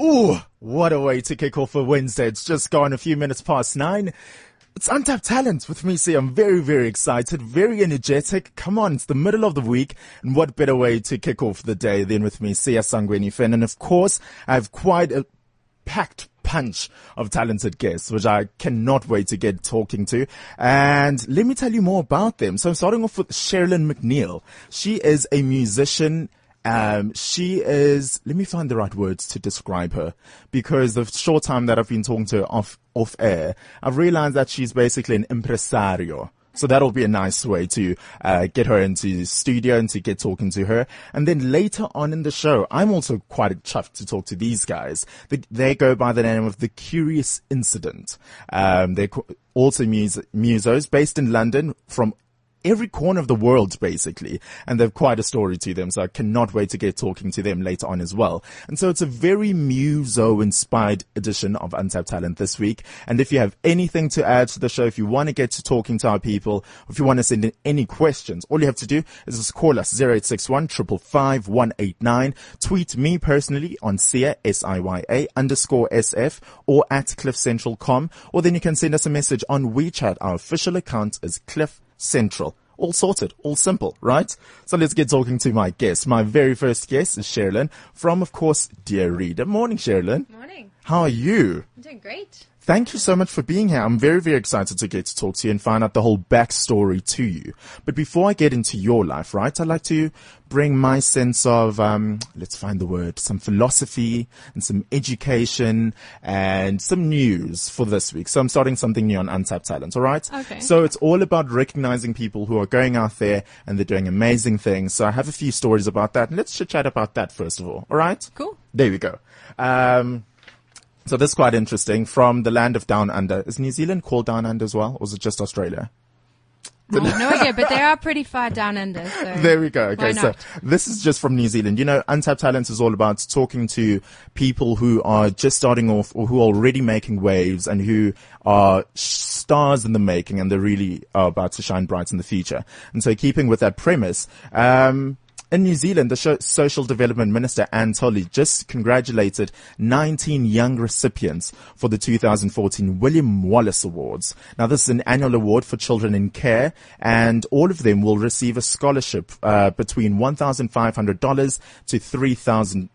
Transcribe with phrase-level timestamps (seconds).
[0.00, 2.26] Ooh, what a way to kick off a Wednesday.
[2.26, 4.12] It's just gone a few minutes past nine.
[4.74, 8.54] It's Untapped Talent with me, see, I'm very, very excited, very energetic.
[8.56, 11.62] Come on, it's the middle of the week, and what better way to kick off
[11.62, 13.54] the day than with me, Siya Sangweni Finn.
[13.54, 15.24] And of course, I have quite a
[15.86, 20.26] packed punch of talented guests, which I cannot wait to get talking to.
[20.58, 22.58] And let me tell you more about them.
[22.58, 24.42] So I'm starting off with Cherilyn MacNeil.
[24.68, 26.28] She is a musician
[26.66, 30.14] um, she is, let me find the right words to describe her
[30.50, 33.54] because the short time that I've been talking to her off, off air,
[33.84, 36.32] I've realized that she's basically an impresario.
[36.54, 40.00] So that'll be a nice way to uh, get her into the studio and to
[40.00, 40.86] get talking to her.
[41.12, 44.64] And then later on in the show, I'm also quite chuffed to talk to these
[44.64, 45.06] guys.
[45.28, 48.18] They, they go by the name of The Curious Incident.
[48.50, 49.10] Um, they're
[49.54, 52.14] also mus- musos based in London from
[52.66, 54.40] every corner of the world, basically.
[54.66, 55.90] And they've quite a story to them.
[55.90, 58.44] So I cannot wait to get talking to them later on as well.
[58.68, 62.82] And so it's a very muso inspired edition of Untapped Talent this week.
[63.06, 65.52] And if you have anything to add to the show, if you want to get
[65.52, 68.66] to talking to our people, if you want to send in any questions, all you
[68.66, 70.68] have to do is just call us 0861
[71.46, 78.10] 189 Tweet me personally on Siya, S-I-Y-A underscore SF or at cliffcentral.com.
[78.32, 80.16] Or then you can send us a message on WeChat.
[80.20, 82.56] Our official account is Cliff Central.
[82.78, 84.34] All sorted, all simple, right?
[84.66, 86.06] So let's get talking to my guest.
[86.06, 89.46] My very first guest is Cherilyn from, of course, Dear Reader.
[89.46, 90.28] Morning, Cherilyn.
[90.30, 90.70] Morning.
[90.86, 91.64] How are you?
[91.76, 92.46] I'm doing great.
[92.60, 93.80] Thank you so much for being here.
[93.80, 96.16] I'm very, very excited to get to talk to you and find out the whole
[96.16, 97.54] backstory to you.
[97.84, 100.12] But before I get into your life, right, I'd like to
[100.48, 105.92] bring my sense of, um, let's find the word, some philosophy and some education
[106.22, 108.28] and some news for this week.
[108.28, 110.32] So I'm starting something new on Untapped Talent, alright?
[110.32, 110.60] Okay.
[110.60, 114.58] So it's all about recognizing people who are going out there and they're doing amazing
[114.58, 114.94] things.
[114.94, 116.30] So I have a few stories about that.
[116.30, 118.30] Let's chit chat about that first of all, alright?
[118.36, 118.56] Cool.
[118.72, 119.18] There we go.
[119.58, 120.24] Um,
[121.06, 122.04] so this is quite interesting.
[122.04, 123.42] From the land of Down Under.
[123.46, 124.96] Is New Zealand called Down Under as well?
[125.00, 125.90] Or is it just Australia?
[126.92, 129.04] I have no idea, but they are pretty far down under.
[129.04, 129.88] So There we go.
[129.88, 131.80] Okay, so this is just from New Zealand.
[131.80, 134.00] You know, Untapped Talents is all about talking to
[134.34, 138.12] people who are just starting off or who are already making waves and who
[138.44, 142.24] are stars in the making and they're really are about to shine bright in the
[142.24, 142.64] future.
[142.92, 145.16] And so keeping with that premise, um,
[145.52, 151.88] in New Zealand, the Social Development Minister Anne Tolley just congratulated 19 young recipients for
[151.88, 154.34] the 2014 William Wallace Awards.
[154.58, 158.18] Now, this is an annual award for children in care, and all of them will
[158.18, 162.88] receive a scholarship uh, between $1,500 to $3,000 uh,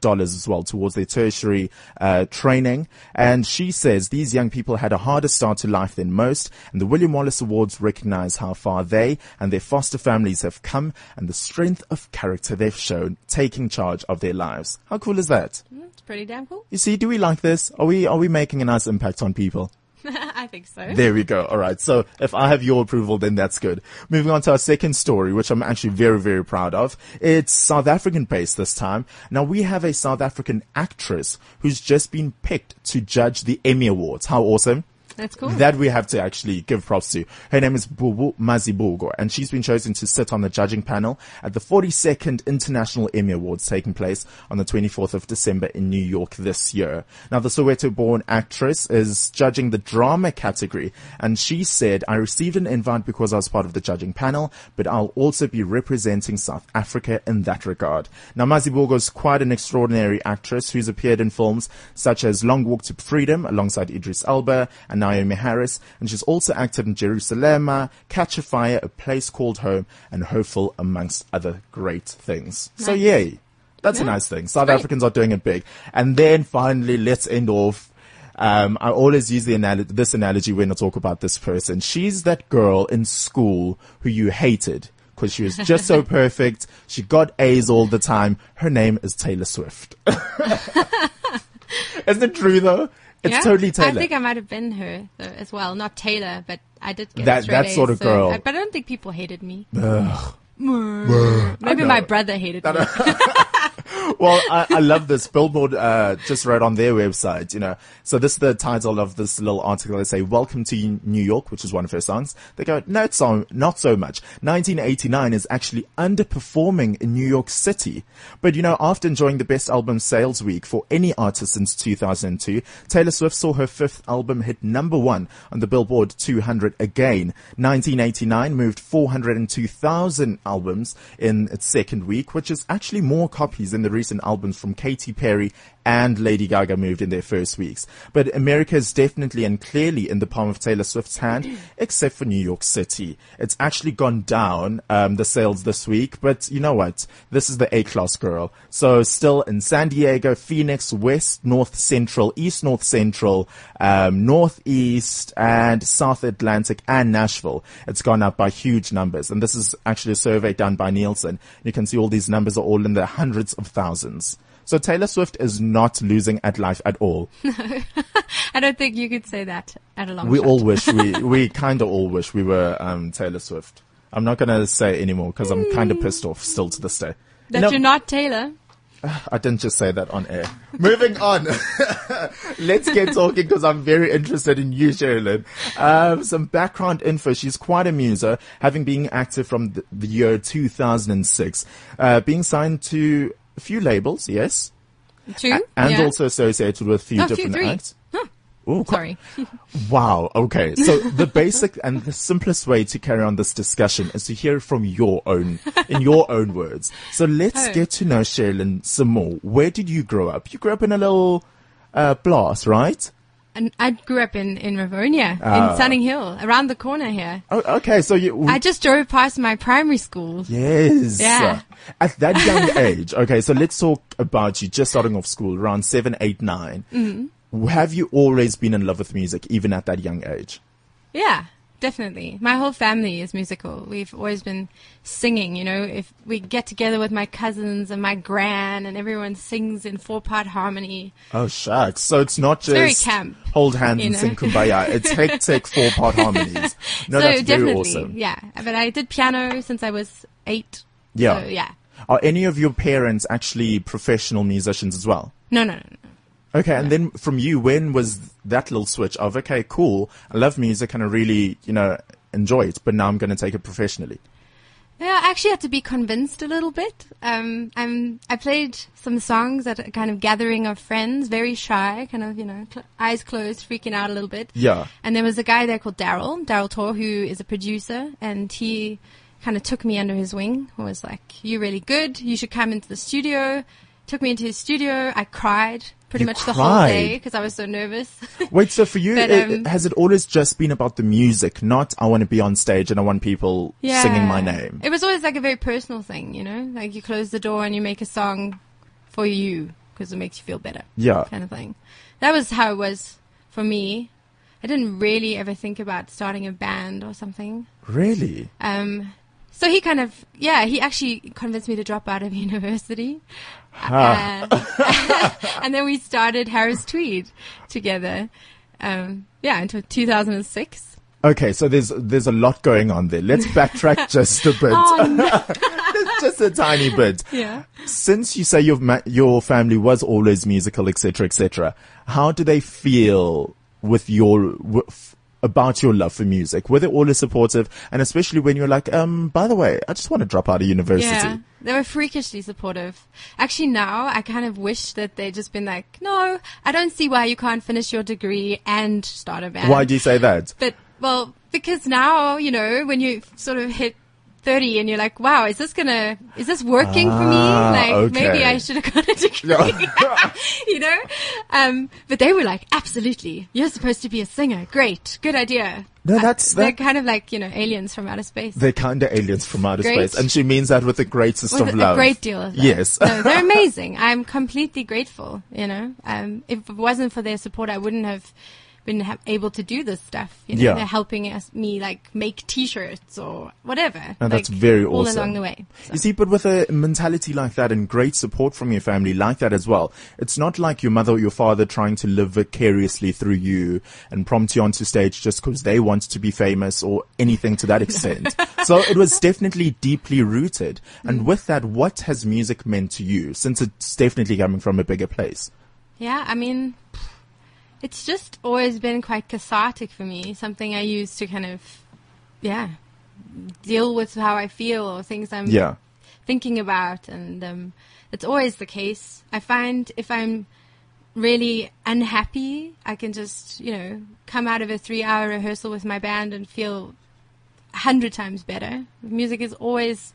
[0.00, 1.70] dollars as well towards their tertiary
[2.00, 2.88] uh, training.
[3.14, 6.80] And she says these young people had a harder start to life than most, and
[6.80, 11.28] the William Wallace Awards recognize how far they and their foster families have come and
[11.28, 14.78] the strength of character they've shown taking charge of their lives.
[14.86, 15.62] How cool is that?
[15.74, 16.64] Mm, it's pretty damn cool.
[16.70, 17.70] You see, do we like this?
[17.72, 19.70] Are we are we making a nice impact on people?
[20.34, 20.92] I think so.
[20.92, 21.46] There we go.
[21.46, 21.80] All right.
[21.80, 23.80] So if I have your approval, then that's good.
[24.10, 26.96] Moving on to our second story, which I'm actually very, very proud of.
[27.20, 29.06] It's South African based this time.
[29.30, 33.86] Now we have a South African actress who's just been picked to judge the Emmy
[33.86, 34.26] Awards.
[34.26, 34.84] How awesome.
[35.16, 35.48] That's cool.
[35.50, 37.24] That we have to actually give props to.
[37.50, 41.18] Her name is Bubu Mazibuko, and she's been chosen to sit on the judging panel
[41.42, 46.02] at the 42nd International Emmy Awards taking place on the 24th of December in New
[46.02, 47.04] York this year.
[47.30, 52.66] Now, the Soweto-born actress is judging the drama category, and she said, I received an
[52.66, 56.66] invite because I was part of the judging panel, but I'll also be representing South
[56.74, 58.08] Africa in that regard.
[58.34, 62.82] Now, Mazibuko is quite an extraordinary actress who's appeared in films such as Long Walk
[62.84, 68.38] to Freedom alongside Idris Elba and Naomie Harris, and she's also acted in Jerusalema, Catch
[68.38, 72.70] a Fire, A Place Called Home, and Hopeful, amongst other great things.
[72.76, 73.00] So Nice.
[73.00, 73.38] yay.
[73.82, 74.48] That's a nice thing.
[74.48, 74.76] South great.
[74.76, 75.62] Africans are doing it big.
[75.92, 77.90] And then finally, let's end off
[78.36, 81.78] um, I always use the anal- this analogy when I talk about this person.
[81.78, 86.66] She's that girl in school who you hated because she was just so perfect.
[86.88, 88.36] She got A's all the time.
[88.54, 89.94] Her name is Taylor Swift.
[92.06, 92.88] Isn't it true though?
[93.24, 93.40] It's Yeah?
[93.40, 93.88] totally Taylor.
[93.88, 95.74] I think I might have been her though, as well.
[95.74, 98.30] Not Taylor, but I did get That- that sort of so- girl.
[98.30, 99.66] I- but I don't think people hated me.
[99.76, 100.34] Ugh.
[100.58, 102.70] Maybe my brother hated me.
[104.18, 105.26] well, I, I love this.
[105.26, 107.76] Billboard uh, just wrote on their website, you know.
[108.02, 109.98] So this is the title of this little article.
[109.98, 112.34] They say, "Welcome to New York," which is one of her songs.
[112.56, 117.50] They go, "No, it's so, not so much." 1989 is actually underperforming in New York
[117.50, 118.04] City,
[118.40, 122.62] but you know, after enjoying the best album sales week for any artist since 2002,
[122.88, 127.34] Taylor Swift saw her fifth album hit number one on the Billboard 200 again.
[127.56, 133.90] 1989 moved 402,000 albums in its second week, which is actually more copies than the
[133.90, 135.52] recent albums from Katy Perry
[135.84, 137.86] and Lady Gaga moved in their first weeks.
[138.12, 142.24] But America is definitely and clearly in the palm of Taylor Swift's hand, except for
[142.24, 143.18] New York City.
[143.38, 147.06] It's actually gone down, um, the sales this week, but you know what?
[147.30, 148.52] This is the A-class girl.
[148.70, 153.48] So still in San Diego, Phoenix, West, North Central, East North Central,
[153.80, 157.64] um, Northeast and South Atlantic and Nashville.
[157.86, 159.30] It's gone up by huge numbers.
[159.30, 161.38] And this is actually a survey done by Nielsen.
[161.62, 164.38] You can see all these numbers are all in the hundreds of thousands.
[164.64, 167.30] So Taylor Swift is not losing at life at all.
[167.42, 167.52] No,
[168.54, 170.46] I don't think you could say that at a long We shot.
[170.46, 173.82] all wish we, we kind of all wish we were, um, Taylor Swift.
[174.12, 176.98] I'm not going to say anymore because I'm kind of pissed off still to this
[176.98, 177.14] day.
[177.50, 178.52] that No, you're not Taylor.
[179.32, 180.46] I didn't just say that on air.
[180.78, 181.44] Moving on.
[182.58, 185.44] Let's get talking because I'm very interested in you, Cherilyn.
[185.76, 187.34] Um, some background info.
[187.34, 191.66] She's quite a muser, having been active from the, the year 2006,
[191.98, 194.72] uh, being signed to a few labels, yes,
[195.38, 195.54] True.
[195.54, 196.04] a- and yeah.
[196.04, 197.68] also associated with a few Oh, two, different three.
[197.68, 197.94] acts.
[198.66, 199.18] Ooh, qu- Sorry.
[199.90, 200.30] Wow.
[200.34, 200.74] Okay.
[200.74, 204.58] So the basic and the simplest way to carry on this discussion is to hear
[204.58, 205.58] from your own,
[205.90, 206.90] in your own words.
[207.12, 207.72] So let's Oh.
[207.74, 209.32] get to know Cherilyn some more.
[209.42, 210.50] Where did you grow up?
[210.52, 211.44] You grew up in a little,
[211.92, 213.10] uh, blast, right?
[213.56, 215.72] And I grew up in, in Rivonia, Ah.
[215.72, 217.42] in Sunninghill, around the corner here.
[217.50, 218.02] Oh, okay.
[218.02, 220.44] So you, I just drove past my primary school.
[220.48, 221.20] yes.
[221.20, 221.60] Yeah.
[222.00, 223.14] At that young age.
[223.14, 223.40] Okay.
[223.40, 226.84] So let's talk about you just starting off school around seven, eight, nine.
[226.92, 227.66] Mm-hmm.
[227.68, 230.60] Have you always been in love with music, even at that young age?
[231.12, 231.44] Yeah,
[231.84, 232.38] definitely.
[232.40, 233.84] My whole family is musical.
[233.86, 234.70] We've always been
[235.02, 239.34] singing, you know, if we get together with my cousins and my gran and everyone
[239.34, 241.12] sings in four part harmony.
[241.34, 242.00] Oh shucks!
[242.00, 244.88] So it's not just very camp, hold hands you and sing kumbaya.
[244.88, 246.74] It's hectic four part harmonies.
[247.06, 248.12] No, so that's very definitely, awesome.
[248.16, 248.40] yeah.
[248.56, 250.84] But I did piano since I was eight.
[251.14, 251.42] Yeah.
[251.42, 251.72] So, yeah.
[252.08, 255.32] Are any of your parents actually professional musicians as well?
[255.50, 255.82] No, no, no.
[256.54, 260.56] Okay, and then from you, when was that little switch of okay, cool, I love
[260.56, 261.98] music and I really, you know,
[262.32, 264.20] enjoy it, but now I'm going to take it professionally.
[265.00, 267.06] Yeah, I actually had to be convinced a little bit.
[267.20, 272.06] Um, I'm, I played some songs at a kind of gathering of friends, very shy,
[272.10, 274.50] kind of, you know, cl- eyes closed, freaking out a little bit.
[274.54, 274.86] Yeah.
[275.02, 278.52] And there was a guy there called Darryl, Darryl Torr, who is a producer, and
[278.52, 279.00] he
[279.42, 280.70] kind of took me under his wing.
[280.76, 282.20] and Was like, "You're really good.
[282.20, 283.64] You should come into the studio."
[284.06, 285.12] Took me into his studio.
[285.16, 288.08] I cried pretty You much the whole day because I was so nervous.
[288.50, 291.62] Wait, so for you, But, it- um, has it always just been about the music,
[291.62, 294.80] not I want to be on stage and I want people singing my name?
[294.84, 297.64] It was always like a very personal thing, you know, like you close the door
[297.64, 298.60] and you make a song
[299.10, 300.82] for you because it makes you feel better.
[300.96, 301.24] Yeah.
[301.30, 301.74] kind of thing.
[302.20, 303.16] That was how it was
[303.50, 304.10] for me.
[304.62, 307.66] I didn't really ever think about starting a band or something.
[307.86, 308.48] Really?
[308.60, 309.12] Um,
[309.56, 313.20] so he kind of, yeah, he actually convinced me to drop out of university.
[313.72, 314.48] Ah.
[314.50, 317.30] And, and then we started Harris Tweed
[317.68, 318.28] together.
[318.80, 320.96] Um, yeah, until 2006.
[321.22, 323.22] Okay, so there's there's a lot going on there.
[323.22, 327.22] Let's backtrack just a bit, just a tiny bit.
[327.32, 327.62] Yeah.
[327.86, 331.74] Since you say your ma- your family was always musical, etc., etc.,
[332.06, 336.68] how do they feel with your with, about your love for music?
[336.68, 340.10] Were they always supportive, and especially when you're like, um, by the way, I just
[340.10, 341.06] want to drop out of university.
[341.06, 343.06] Yeah, they were freakishly supportive.
[343.38, 347.08] Actually, now I kind of wish that they'd just been like, "No, I don't see
[347.08, 350.54] why you can't finish your degree and start a band." Why do you say that?
[350.58, 353.96] But well, because now you know when you sort of hit.
[354.44, 357.36] 30 and you're like, wow, is this gonna, is this working for me?
[357.36, 357.70] Ah,
[358.02, 358.44] Like, maybe.
[358.44, 359.88] I should have got a degree,
[360.68, 360.96] you know?
[361.50, 364.66] Um, but they were like, absolutely, you're supposed to be a singer.
[364.70, 365.18] Great.
[365.22, 365.86] Good idea.
[366.06, 366.76] No, that's They're that.
[366.76, 368.54] kind of like, you know, aliens from outer space.
[368.54, 370.10] They're kind of aliens from outer Great.
[370.10, 371.96] space, and she means that with the greatest with of a love.
[371.96, 372.62] great deal of love.
[372.62, 373.00] Yes.
[373.00, 373.96] no, they're amazing.
[373.96, 375.42] I'm completely grateful.
[375.50, 378.34] You know, um, if it wasn't for their support, I wouldn't have
[378.84, 380.42] been ha- able to do this stuff.
[380.46, 380.74] You know, Yeah.
[380.74, 384.16] they're helping us me like make T-shirts or whatever.
[384.20, 385.16] And that's like, very all awesome.
[385.18, 385.66] along the way.
[385.84, 385.92] So.
[385.94, 389.38] You see, but with a mentality like that and great support from your family like
[389.38, 393.12] that as well, it's not like your mother or your father trying to live vicariously
[393.12, 397.04] through you and prompt you onto stage just because they want to be famous or
[397.18, 398.34] anything to that extent.
[398.64, 400.80] so it was definitely deeply rooted.
[401.04, 401.24] And Mm.
[401.24, 405.06] with that, what has music meant to you since it's definitely coming from a bigger
[405.06, 405.50] place?
[405.98, 406.74] Yeah, I mean,
[407.84, 410.32] it's just always been quite cathartic for me.
[410.32, 411.60] Something I use to kind of,
[412.40, 412.68] yeah,
[413.62, 415.74] deal with how I feel or things I'm Yeah.
[416.26, 417.72] thinking about, and um,
[418.10, 419.22] it's always the case.
[419.30, 420.46] I find if I'm
[421.14, 425.98] really unhappy, I can just, you know, come out of a three-hour rehearsal with my
[425.98, 426.94] band and feel
[427.74, 428.86] a hundred times better.
[429.02, 430.14] Music is always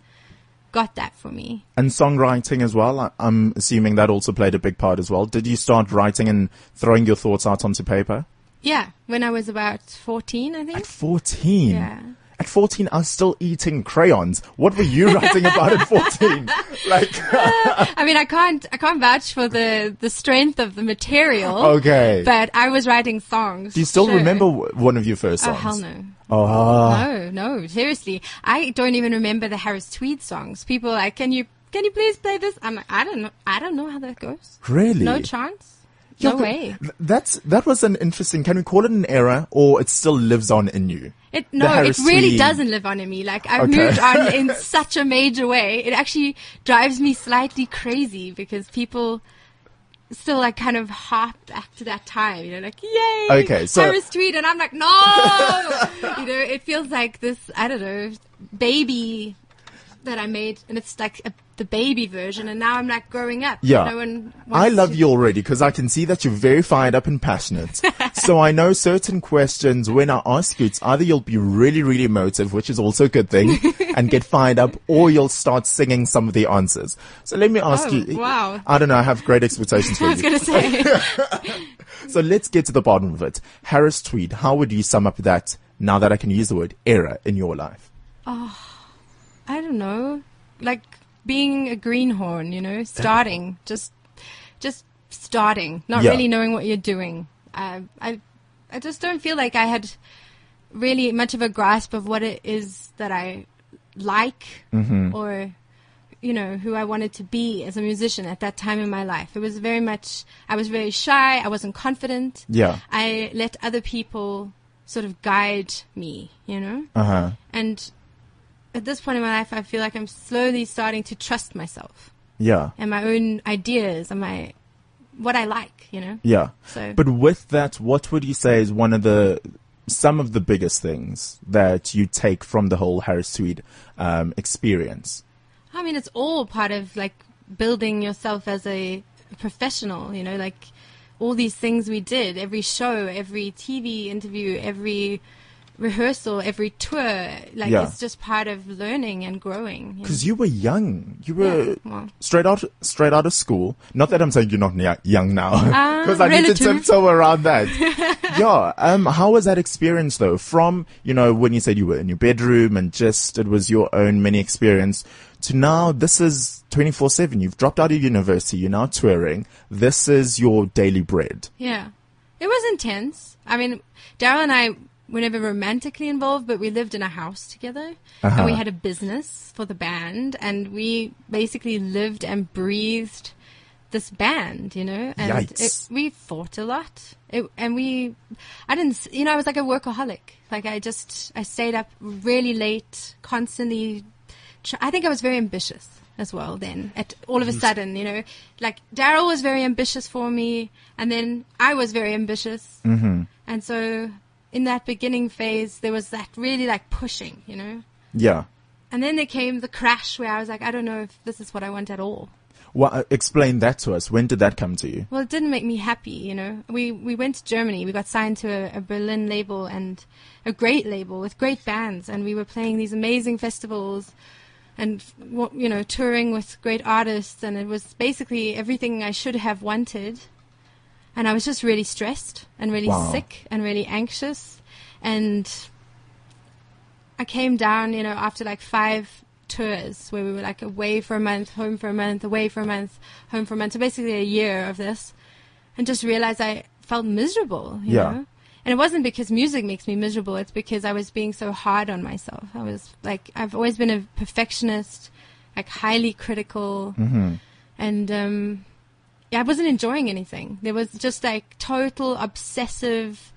[0.71, 1.65] got that for me.
[1.77, 3.13] And songwriting as well.
[3.19, 5.25] I'm assuming that also played a big part as well.
[5.25, 8.25] Did you start writing and throwing your thoughts out onto paper?
[8.61, 10.77] Yeah, when I was about 14, I think.
[10.77, 11.69] At 14?
[11.69, 12.01] Yeah.
[12.39, 14.41] At 14, I was still eating crayons.
[14.55, 16.50] What were you writing about at 14?
[16.88, 21.58] Like, I mean, I can't, I can't vouch for the, the strength of the material.
[21.58, 22.24] okay.
[22.25, 23.74] But I was writing songs.
[23.74, 24.15] Do you still sure.
[24.15, 25.60] remember w- one of your first oh, songs?
[25.60, 26.05] Oh, hell no.
[26.29, 27.05] Oh, ah.
[27.05, 28.22] No, no, seriously.
[28.43, 30.63] I don't even remember the Harris Tweed songs.
[30.63, 32.58] People are like, can you, can you please play this?
[32.62, 33.31] I'm like, I don't know.
[33.46, 34.60] I don't know how that goes.
[34.69, 35.03] really?
[35.03, 35.78] No chance.
[36.19, 36.75] Yeah, no way.
[36.81, 38.43] th- That's that was an interesting.
[38.43, 41.13] Can we call it an error, or it still lives on in you?
[41.31, 43.23] It, no, it really doesn't live on in me.
[43.23, 43.77] Like I've Okay.
[43.85, 45.83] moved on in such a major way.
[45.85, 46.35] It actually
[46.65, 49.21] drives me slightly crazy because people
[50.11, 52.43] still like kind of harp back to that time.
[52.45, 54.88] You know, like yay, Okay, so- Harris Tweed, and I'm like no.
[56.17, 57.38] you know, it feels like this.
[57.55, 58.11] I don't know,
[58.57, 59.35] baby
[60.03, 63.44] that I made, and it's like a, the baby version, and now I'm like growing
[63.44, 63.60] up.
[63.62, 63.84] Yeah.
[63.84, 64.34] no one.
[64.51, 67.22] I love to- you already because I can see that you're very fired up and
[67.22, 67.82] passionate.
[68.13, 72.06] so I know certain questions when I ask you, it's either you'll be really, really
[72.06, 73.60] emotive, which is also a good thing,
[73.96, 76.96] and get fired up, or you'll start singing some of the answers.
[77.25, 78.18] So let me ask Oh, you.
[78.18, 78.62] wow.
[78.65, 78.96] I don't know.
[78.96, 80.29] I have great expectations for I was you.
[80.29, 80.84] gonna say.
[82.08, 83.41] So let's get to the bottom of it.
[83.63, 86.74] Harris Tweed, how would you sum up that, now that I can use the word
[86.86, 87.91] era in your life?
[88.25, 88.65] Ah.
[89.50, 90.22] I don't know,
[90.62, 90.84] like
[91.25, 93.91] being a greenhorn, you know, starting, just,
[94.62, 96.12] just starting, not Yeah.
[96.12, 97.27] really knowing what you're doing.
[97.53, 98.22] I, I,
[98.72, 99.89] I just don't feel like I had
[100.72, 103.46] really much of a grasp of what it is that I
[103.96, 105.15] like Mm-hmm.
[105.15, 105.51] or,
[106.22, 109.03] you know, who I wanted to be as a musician at that time in my
[109.03, 109.36] life.
[109.36, 111.39] It was very much, I was very shy.
[111.39, 112.46] I wasn't confident.
[112.48, 112.79] Yeah.
[112.91, 114.53] I let other people
[114.86, 116.86] sort of guide me, you know?
[116.96, 117.32] Uh huh.
[117.51, 117.91] And
[118.79, 122.12] at this point in my life, I feel like I'm slowly starting to trust myself
[122.38, 122.71] Yeah.
[122.77, 124.53] and my own ideas and my
[125.17, 126.15] what I like, you know.
[126.24, 126.50] Yeah.
[126.65, 129.39] So But with that, what would you say is one of the
[129.88, 133.63] some of the biggest things that you take from the whole Harris Tweed
[133.98, 135.24] um, experience?
[135.74, 137.15] I mean, it's all part of like
[137.63, 139.03] building yourself as a
[139.39, 140.59] professional, you know, like
[141.19, 145.21] all these things we did, every show, every TV interview, every
[145.79, 147.83] rehearsal, every tour, like Yeah.
[147.88, 149.88] it's just part of learning and growing.
[149.88, 150.01] you know.
[150.03, 152.07] Because you were young, you were Yeah, well.
[152.19, 153.75] straight out straight out of school.
[153.93, 156.86] Not that I'm saying you're not young now, Uh, because I need to relative.
[156.86, 157.67] tiptoe around that.
[158.38, 158.74] yeah.
[158.77, 159.05] Um.
[159.05, 160.38] How was that experience though?
[160.38, 163.69] From you know when you said you were in your bedroom and just it was
[163.69, 165.03] your own mini experience
[165.41, 167.39] to now this is 24 seven.
[167.41, 168.57] You've dropped out of university.
[168.57, 169.45] You're now touring.
[169.71, 171.48] This is your daily bread.
[171.57, 171.88] Yeah.
[172.39, 173.38] It was intense.
[173.45, 173.81] I mean,
[174.17, 174.69] Darryl and I
[175.12, 177.96] were never romantically involved, but we lived in a house together.
[178.24, 178.36] Uh-huh.
[178.38, 180.36] And we had a business for the band.
[180.39, 183.32] And we basically lived and breathed
[183.92, 185.13] this band, you know?
[185.18, 187.16] And it, we fought a lot.
[187.30, 188.16] It, and we,
[188.68, 190.20] I didn't, you know, I was like a workaholic.
[190.51, 194.04] Like I just, I stayed up really late, constantly.
[194.63, 195.88] Tr- I think I was very ambitious
[196.20, 196.92] as well then.
[196.96, 198.24] At all of a sudden, you know,
[198.60, 203.24] like Darryl was very ambitious for me, and then I was very ambitious, mm-hmm.
[203.48, 204.12] and so
[204.51, 207.84] in that beginning phase, there was that really like pushing, you know.
[208.13, 208.46] Yeah.
[208.91, 211.39] And then there came the crash where I was like, I don't know if this
[211.39, 212.29] is what I want at all.
[212.74, 214.12] Well, uh, explain that to us.
[214.12, 215.08] When did that come to you?
[215.10, 216.63] Well, it didn't make me happy, you know.
[216.70, 217.86] We we went to Germany.
[217.86, 220.03] We got signed to a, a Berlin label and
[220.46, 224.12] a great label with great bands, and we were playing these amazing festivals,
[224.77, 225.03] and
[225.53, 230.20] you know, touring with great artists, and it was basically everything I should have wanted.
[231.16, 233.12] And I was just really stressed and really Wow.
[233.12, 234.62] sick and really anxious,
[235.01, 235.51] and
[237.18, 241.16] I came down, you know, after like five tours where we were like away for
[241.16, 242.98] a month, home for a month, away for a month,
[243.30, 243.74] home for a month.
[243.74, 245.13] So basically a year of this
[245.78, 248.12] and just realized I felt miserable, you Yeah.
[248.12, 248.25] know?
[248.66, 250.36] And it wasn't because music makes me miserable.
[250.36, 252.48] It's because I was being so hard on myself.
[252.54, 255.10] I was like, I've always been a perfectionist,
[255.56, 256.96] like highly critical.
[257.78, 258.66] And, um,
[259.31, 260.57] I wasn't enjoying anything.
[260.62, 263.31] There was just like total obsessive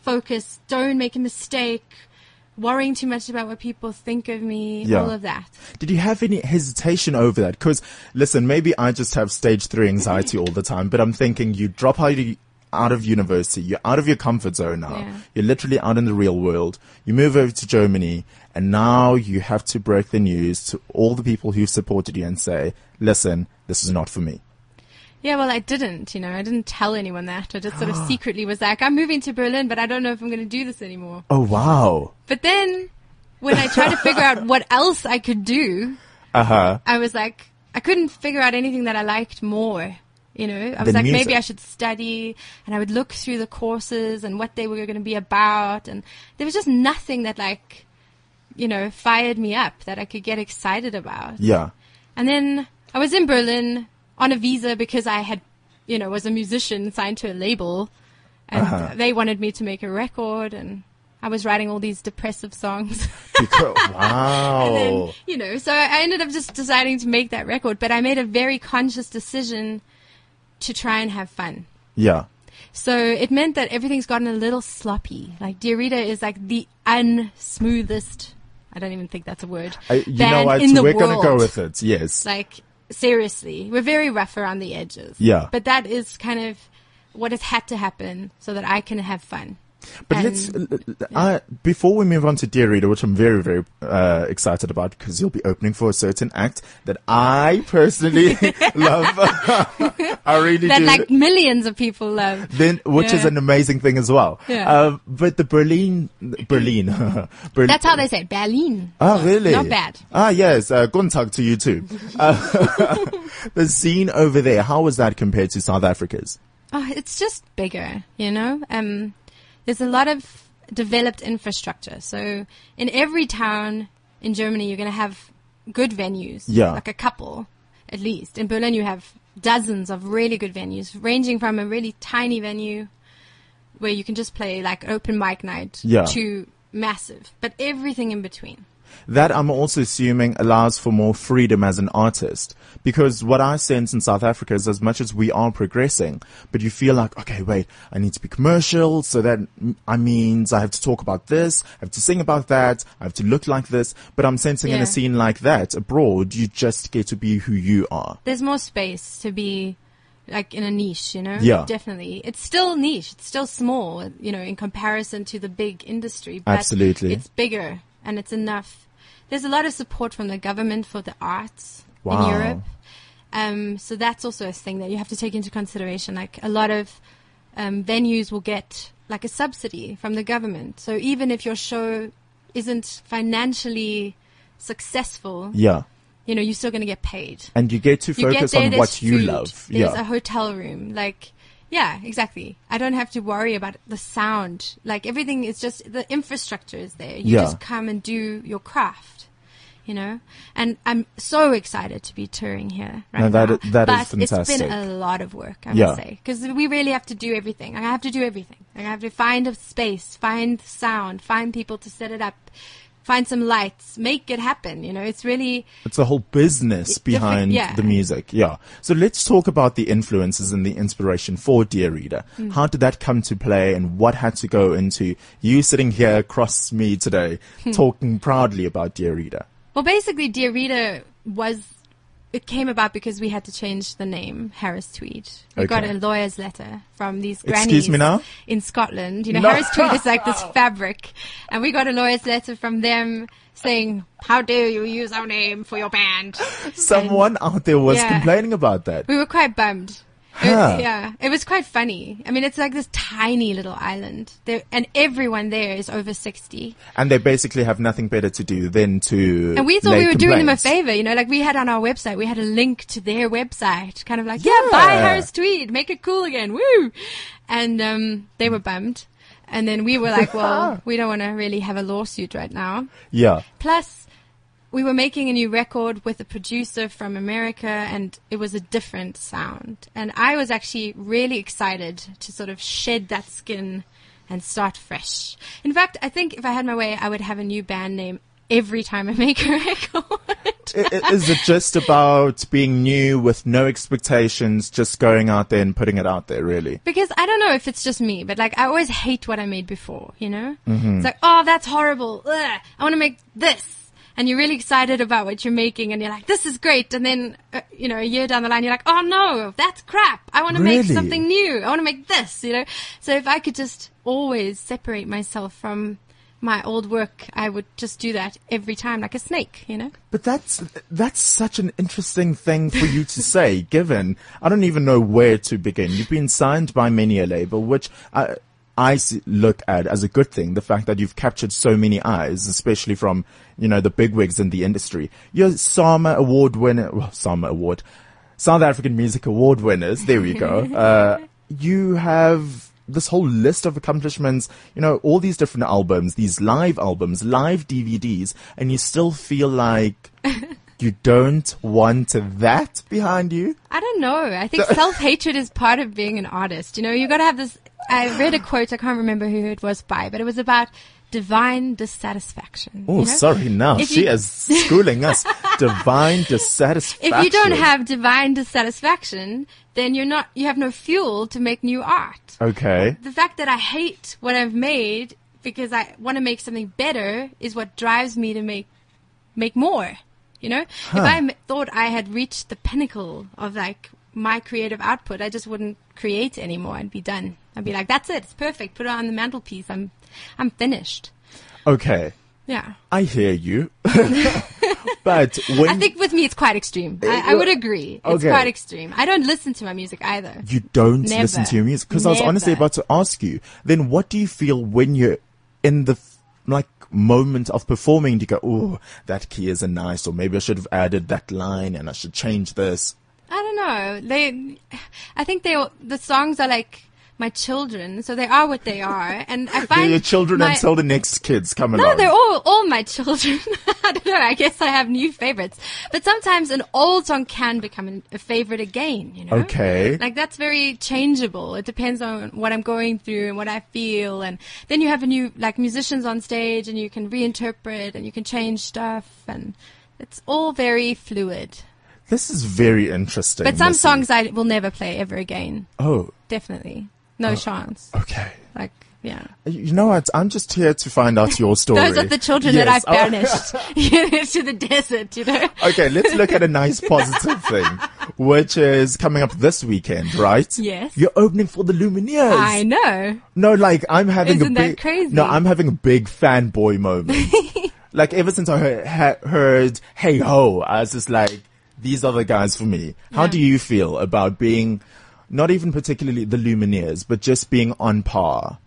[0.00, 0.60] focus.
[0.68, 1.84] Don't make a mistake.
[2.56, 4.82] Worrying too much about what people think of me.
[4.82, 5.02] Yeah.
[5.02, 5.48] All of that.
[5.78, 7.58] Did you have any hesitation over that?
[7.58, 7.82] Because
[8.14, 11.68] listen, maybe I just have stage three anxiety all the time, but I'm thinking you
[11.68, 12.36] drop out of,
[12.72, 14.96] out of university, you're out of your comfort zone now.
[14.96, 15.20] Yeah.
[15.34, 16.78] You're literally out in the real world.
[17.04, 21.14] You move over to Germany, and now you have to break the news to all
[21.14, 24.40] the people who've supported you and say, "Listen, this is not for me."
[25.28, 27.54] Yeah, well, I didn't, you know, I didn't tell anyone that.
[27.54, 30.10] I just sort of secretly was like, I'm moving to Berlin, but I don't know
[30.12, 31.22] if I'm going to do this anymore.
[31.28, 32.12] Oh wow!
[32.28, 32.88] But then
[33.40, 35.98] when I tried to figure out what else I could do,
[36.32, 36.78] Uh huh.
[36.86, 37.44] I was like,
[37.74, 39.98] I couldn't figure out anything that I liked more.
[40.34, 41.26] You know, I was like, music.
[41.26, 44.76] maybe I should study, and I would look through the courses and what they were
[44.86, 46.02] going to be about, and
[46.38, 47.84] there was just nothing that like,
[48.56, 51.38] you know, fired me up that I could get excited about.
[51.38, 51.68] Yeah.
[52.16, 55.40] And then I was in Berlin on a visa because I had,
[55.86, 57.88] you know, was a musician signed to a label,
[58.48, 58.90] and Uh-huh.
[58.94, 60.82] they wanted me to make a record, and
[61.22, 63.06] I was writing all these depressive songs.
[63.38, 64.66] Because, wow.
[64.66, 67.90] And then, you know, so I ended up just deciding to make that record, but
[67.90, 69.80] I made a very conscious decision
[70.60, 71.66] to try and have fun.
[71.96, 72.24] yeah.
[72.72, 75.32] So it meant that everything's gotten a little sloppy.
[75.40, 78.34] Like Dear Reader is like the unsmoothest.
[78.72, 79.76] I don't even think that's a word.
[79.88, 80.60] I, you know what?
[80.60, 81.82] We're going to go with it.
[81.82, 82.24] Yes.
[82.26, 82.60] Like
[82.90, 85.20] seriously, we're very rough around the edges.
[85.20, 85.48] Yeah.
[85.50, 86.58] But that is kind of
[87.12, 89.56] what has had to happen so that I can have fun.
[90.08, 93.64] But And- let's, uh, before we move on to Dear Reader, which I'm very, very
[93.82, 98.34] uh, excited about because you'll be opening for a certain act that I personally
[98.74, 99.06] love.
[100.26, 100.68] I really do.
[100.68, 100.84] that do.
[100.84, 102.46] like millions of people love.
[102.56, 104.40] then, which is an amazing thing as well.
[104.48, 104.70] Yeah.
[104.70, 106.08] Um, but the Berlin,
[106.48, 106.86] Berlin,
[107.54, 107.66] Berlin.
[107.68, 108.28] That's how they say it.
[108.28, 108.92] Berlin.
[109.00, 109.52] Oh, really?
[109.52, 109.98] Not bad.
[110.12, 110.70] Ah, yes.
[110.70, 111.84] Uh, guten Tag to you too.
[112.18, 112.34] Uh,
[113.54, 116.38] the scene over there, how was that compared to South Africa's?
[116.72, 118.60] Oh, it's just bigger, you know?
[118.68, 119.14] Um,
[119.68, 122.00] there's a lot of developed infrastructure.
[122.00, 122.46] So
[122.78, 123.88] in every town
[124.22, 125.30] in Germany, you're going to have
[125.70, 126.44] good venues.
[126.46, 126.72] Yeah.
[126.72, 127.46] Like a couple,
[127.90, 128.38] at least.
[128.38, 132.88] In Berlin, you have dozens of really good venues, ranging from a really tiny venue
[133.78, 136.06] where you can just play like open mic night Yeah.
[136.06, 138.64] to massive, but everything in between.
[139.06, 142.54] That I'm also assuming allows for more freedom as an artist.
[142.82, 146.60] Because what I sense in South Africa is as much as we are progressing, but
[146.60, 149.38] you feel like, okay, wait, I need to be commercial, so that
[149.86, 153.04] I means I have to talk about this, I have to sing about that, I
[153.04, 153.94] have to look like this.
[154.16, 157.52] But I'm sensing in a scene like that abroad, you just get to be who
[157.52, 158.18] you are.
[158.24, 159.76] there's more space to be
[160.26, 161.38] like in a niche, you know?
[161.40, 161.64] Yeah.
[161.66, 162.20] Definitely.
[162.24, 163.12] It's still niche.
[163.12, 166.38] It's still small, you know, in comparison to the big industry.
[166.38, 167.14] But Absolutely.
[167.14, 168.88] It's bigger and it's enough.
[169.28, 172.24] There's a lot of support from the government for the arts Wow.
[172.24, 172.62] in Europe.
[173.34, 176.14] Um, so that's also a thing that you have to take into consideration.
[176.14, 177.00] Like a lot of
[177.54, 180.80] um, venues will get like a subsidy from the government.
[180.80, 182.10] So even if your show
[182.54, 184.16] isn't financially
[184.56, 185.82] successful, Yeah.
[186.24, 188.72] you know, you're still going to get paid And you get to focus get there,
[188.72, 189.66] on what you food, love.
[189.68, 190.00] There's yeah.
[190.00, 190.94] a hotel room.
[190.94, 191.32] Like,
[191.70, 192.56] yeah, exactly.
[192.70, 194.76] I don't have to worry about the sound.
[194.84, 197.16] Like everything is just the infrastructure is there.
[197.16, 197.42] You Yeah.
[197.42, 199.26] just come and do your craft.
[199.86, 200.20] You know,
[200.54, 203.58] and I'm so excited to be touring here right No, that now.
[203.72, 204.56] that but is fantastic.
[204.56, 205.86] it's been a lot of work, I Yeah.
[205.86, 207.74] must say, because we really have to do everything.
[207.74, 208.58] I have to do everything.
[208.76, 212.34] I have to find a space, find sound, find people to set it up,
[213.08, 214.84] find some lights, make it happen.
[214.84, 217.74] You know, it's really It's a whole business behind yeah.
[217.74, 218.24] the music.
[218.32, 218.56] Yeah.
[218.82, 222.22] So let's talk about the influences and the inspiration for Dear Reader.
[222.36, 222.52] Mm.
[222.52, 226.18] How did that come to play and what had to go into you sitting here
[226.18, 227.70] across me today Hmm.
[227.72, 229.46] talking proudly about Dear Reader?
[229.74, 231.64] Well, basically, Dear Reader was.
[232.30, 235.28] It came about because we had to change the name, Harris Tweed.
[235.56, 238.20] We got a lawyer's letter from these grannies me now?
[238.46, 239.26] in Scotland.
[239.26, 239.48] You know, No.
[239.50, 241.12] Harris Tweed is like this fabric,
[241.48, 245.64] and we got a lawyer's letter from them saying, "How dare you use our name
[245.64, 246.36] for your band?"
[246.74, 248.08] Someone out there was Yeah.
[248.18, 249.08] complaining about that.
[249.08, 249.98] We were quite bummed.
[250.42, 250.46] It-
[250.80, 252.22] yeah, it was quite funny.
[252.26, 256.76] I mean, it's like this tiny little island, there, and everyone there is over sixty.
[256.96, 259.54] And they basically have nothing better to do than to.
[259.56, 261.68] And we thought we were doing them a favor, you know, like we had on
[261.68, 265.32] our website, we had a link to their website, kind of like, yeah, buy Harris
[265.32, 266.92] Tweed, make it cool again, woo!
[267.48, 269.06] And um, they were bummed.
[269.50, 272.50] And then we were like, well, we don't want to really have a lawsuit right
[272.52, 272.86] now.
[273.10, 273.42] Yeah.
[273.58, 274.06] Plus,
[274.70, 278.60] we were making a new record with a producer from America, and it was a
[278.60, 279.88] different sound.
[279.94, 283.84] And I was actually really excited to sort of shed that skin
[284.28, 285.36] and start fresh.
[285.64, 287.96] In fact, I think if I had my way, I would have a new band
[287.96, 289.50] name every time I make a
[289.94, 290.04] record.
[290.74, 295.96] Is it just about being new with no expectations, just going out there and putting
[295.96, 296.80] it out there, really?
[296.84, 299.46] Because I don't know if it's just me, but like I always hate what I
[299.46, 300.56] made before, you know?
[300.66, 300.96] Mm-hmm.
[300.96, 302.22] It's like, oh, that's horrible.
[302.26, 303.77] Ugh, I want to make this.
[304.18, 306.92] And you're really excited about what you're making and you're like, this is great.
[306.92, 309.80] And then, uh, you know, a year down the line, you're like, oh no, that's
[309.82, 310.28] crap.
[310.32, 311.60] I want to make something new.
[311.60, 312.64] I want to make this, you know?
[312.98, 315.98] So if I could just always separate myself from
[316.40, 319.92] my old work, I would just do that every time like a snake, you know?
[320.10, 323.62] But that's that's such an interesting thing for you to say.
[323.70, 325.92] Given I don't even know where to begin.
[325.92, 328.34] You've been signed by many a label, which I
[328.78, 332.00] I see, look at as a good thing the fact that you've captured so many
[332.02, 333.24] eyes, especially from
[333.58, 335.10] you know the bigwigs in the industry.
[335.32, 337.82] You're SAMA award winner, well, SAMA award,
[338.36, 340.04] South African Music Award winners.
[340.04, 340.66] There we go.
[340.78, 346.40] Uh, you have this whole list of accomplishments, you know, all these different albums, these
[346.40, 350.10] live albums, live DVDs, and you still feel like
[350.80, 353.56] you don't want that behind you?
[353.70, 354.24] I don't know.
[354.24, 356.76] I think self hatred is part of being an artist.
[356.76, 357.58] You know, you gotta have this.
[357.88, 360.68] I read a quote, I can't remember who it was by, but it was about
[361.10, 362.84] divine dissatisfaction.
[362.86, 363.04] Oh, you know?
[363.04, 364.26] sorry, now she you- is
[364.64, 365.24] schooling us.
[365.58, 367.14] Divine dissatisfaction.
[367.14, 371.62] If you don't have divine dissatisfaction, then you're not, you have no fuel to make
[371.62, 372.36] new art.
[372.40, 372.96] Okay.
[373.02, 377.30] The fact that I hate what I've made because I want to make something better
[377.40, 378.66] is what drives me to make,
[379.34, 379.98] make more.
[380.40, 385.20] You know, if I thought I had reached the pinnacle of like my creative output,
[385.20, 386.76] I just wouldn't create anymore.
[386.76, 387.36] I'd be done.
[387.56, 388.22] I'd be like, that's it.
[388.24, 388.74] It's perfect.
[388.76, 389.66] Put it on the mantelpiece.
[389.68, 389.90] I'm,
[390.38, 391.10] I'm finished.
[391.66, 392.12] Okay.
[392.46, 392.74] Yeah.
[392.92, 393.70] I hear you.
[395.04, 396.98] but when I think with me, it's quite extreme.
[397.02, 398.00] I, I would agree.
[398.04, 398.30] It's Okay.
[398.30, 398.94] quite extreme.
[398.96, 400.42] I don't listen to my music either.
[400.46, 401.22] you don't Never.
[401.22, 404.18] listen to your music, because I was honestly about to ask you, then what do
[404.18, 405.18] you feel when you're
[405.62, 405.96] in the
[406.48, 408.20] like moment of performing?
[408.20, 411.74] You go, oh, that key isn't nice, or maybe I should have added that line
[411.74, 412.96] and I should change this.
[413.30, 414.08] I don't know.
[414.08, 414.58] They,
[415.16, 416.82] I think they, the songs are like
[417.18, 419.24] my children, so they are what they are.
[419.26, 421.96] And I They're find your children my- until the next kids come No, along.
[421.96, 423.38] they're all all my children.
[423.84, 424.14] I don't know.
[424.14, 425.58] I guess I have new favorites,
[425.92, 429.14] but sometimes an old song can become a favorite again.
[429.14, 429.36] You know.
[429.38, 429.96] Okay.
[429.96, 431.54] Like that's very changeable.
[431.56, 435.02] It depends on what I'm going through and what I feel, and then you have
[435.02, 439.24] a new like musicians on stage, and you can reinterpret and you can change stuff,
[439.26, 439.54] and
[439.98, 441.58] it's all very fluid.
[442.08, 443.44] This is very interesting.
[443.44, 443.80] But some Missy.
[443.80, 445.66] songs I will never play ever again.
[445.78, 447.90] Oh, Definitely, no uh, chance.
[447.94, 448.32] okay.
[448.54, 449.22] Like yeah.
[449.46, 450.08] You know what?
[450.12, 451.80] I'm just here to find out your story.
[451.88, 452.84] Those are the children Yes.
[452.84, 455.48] that I've banished to the desert, you know.
[455.64, 457.64] Okay, let's look at a nice positive thing,
[458.16, 460.58] which is coming up this weekend, right?
[460.58, 460.96] Yes.
[460.96, 462.36] You're opening for the Lumineers.
[462.36, 463.20] I know.
[463.36, 465.14] No, like I'm having Isn't a that big crazy?
[465.14, 467.24] No, I'm having a big fanboy moment.
[467.92, 471.40] like ever since I heard, ha- heard "Hey Ho," I was just like,
[471.80, 473.28] "These are the guys for me." How Yeah.
[473.30, 474.80] do you feel about being,
[475.30, 478.58] not even particularly the Lumineers, but just being on par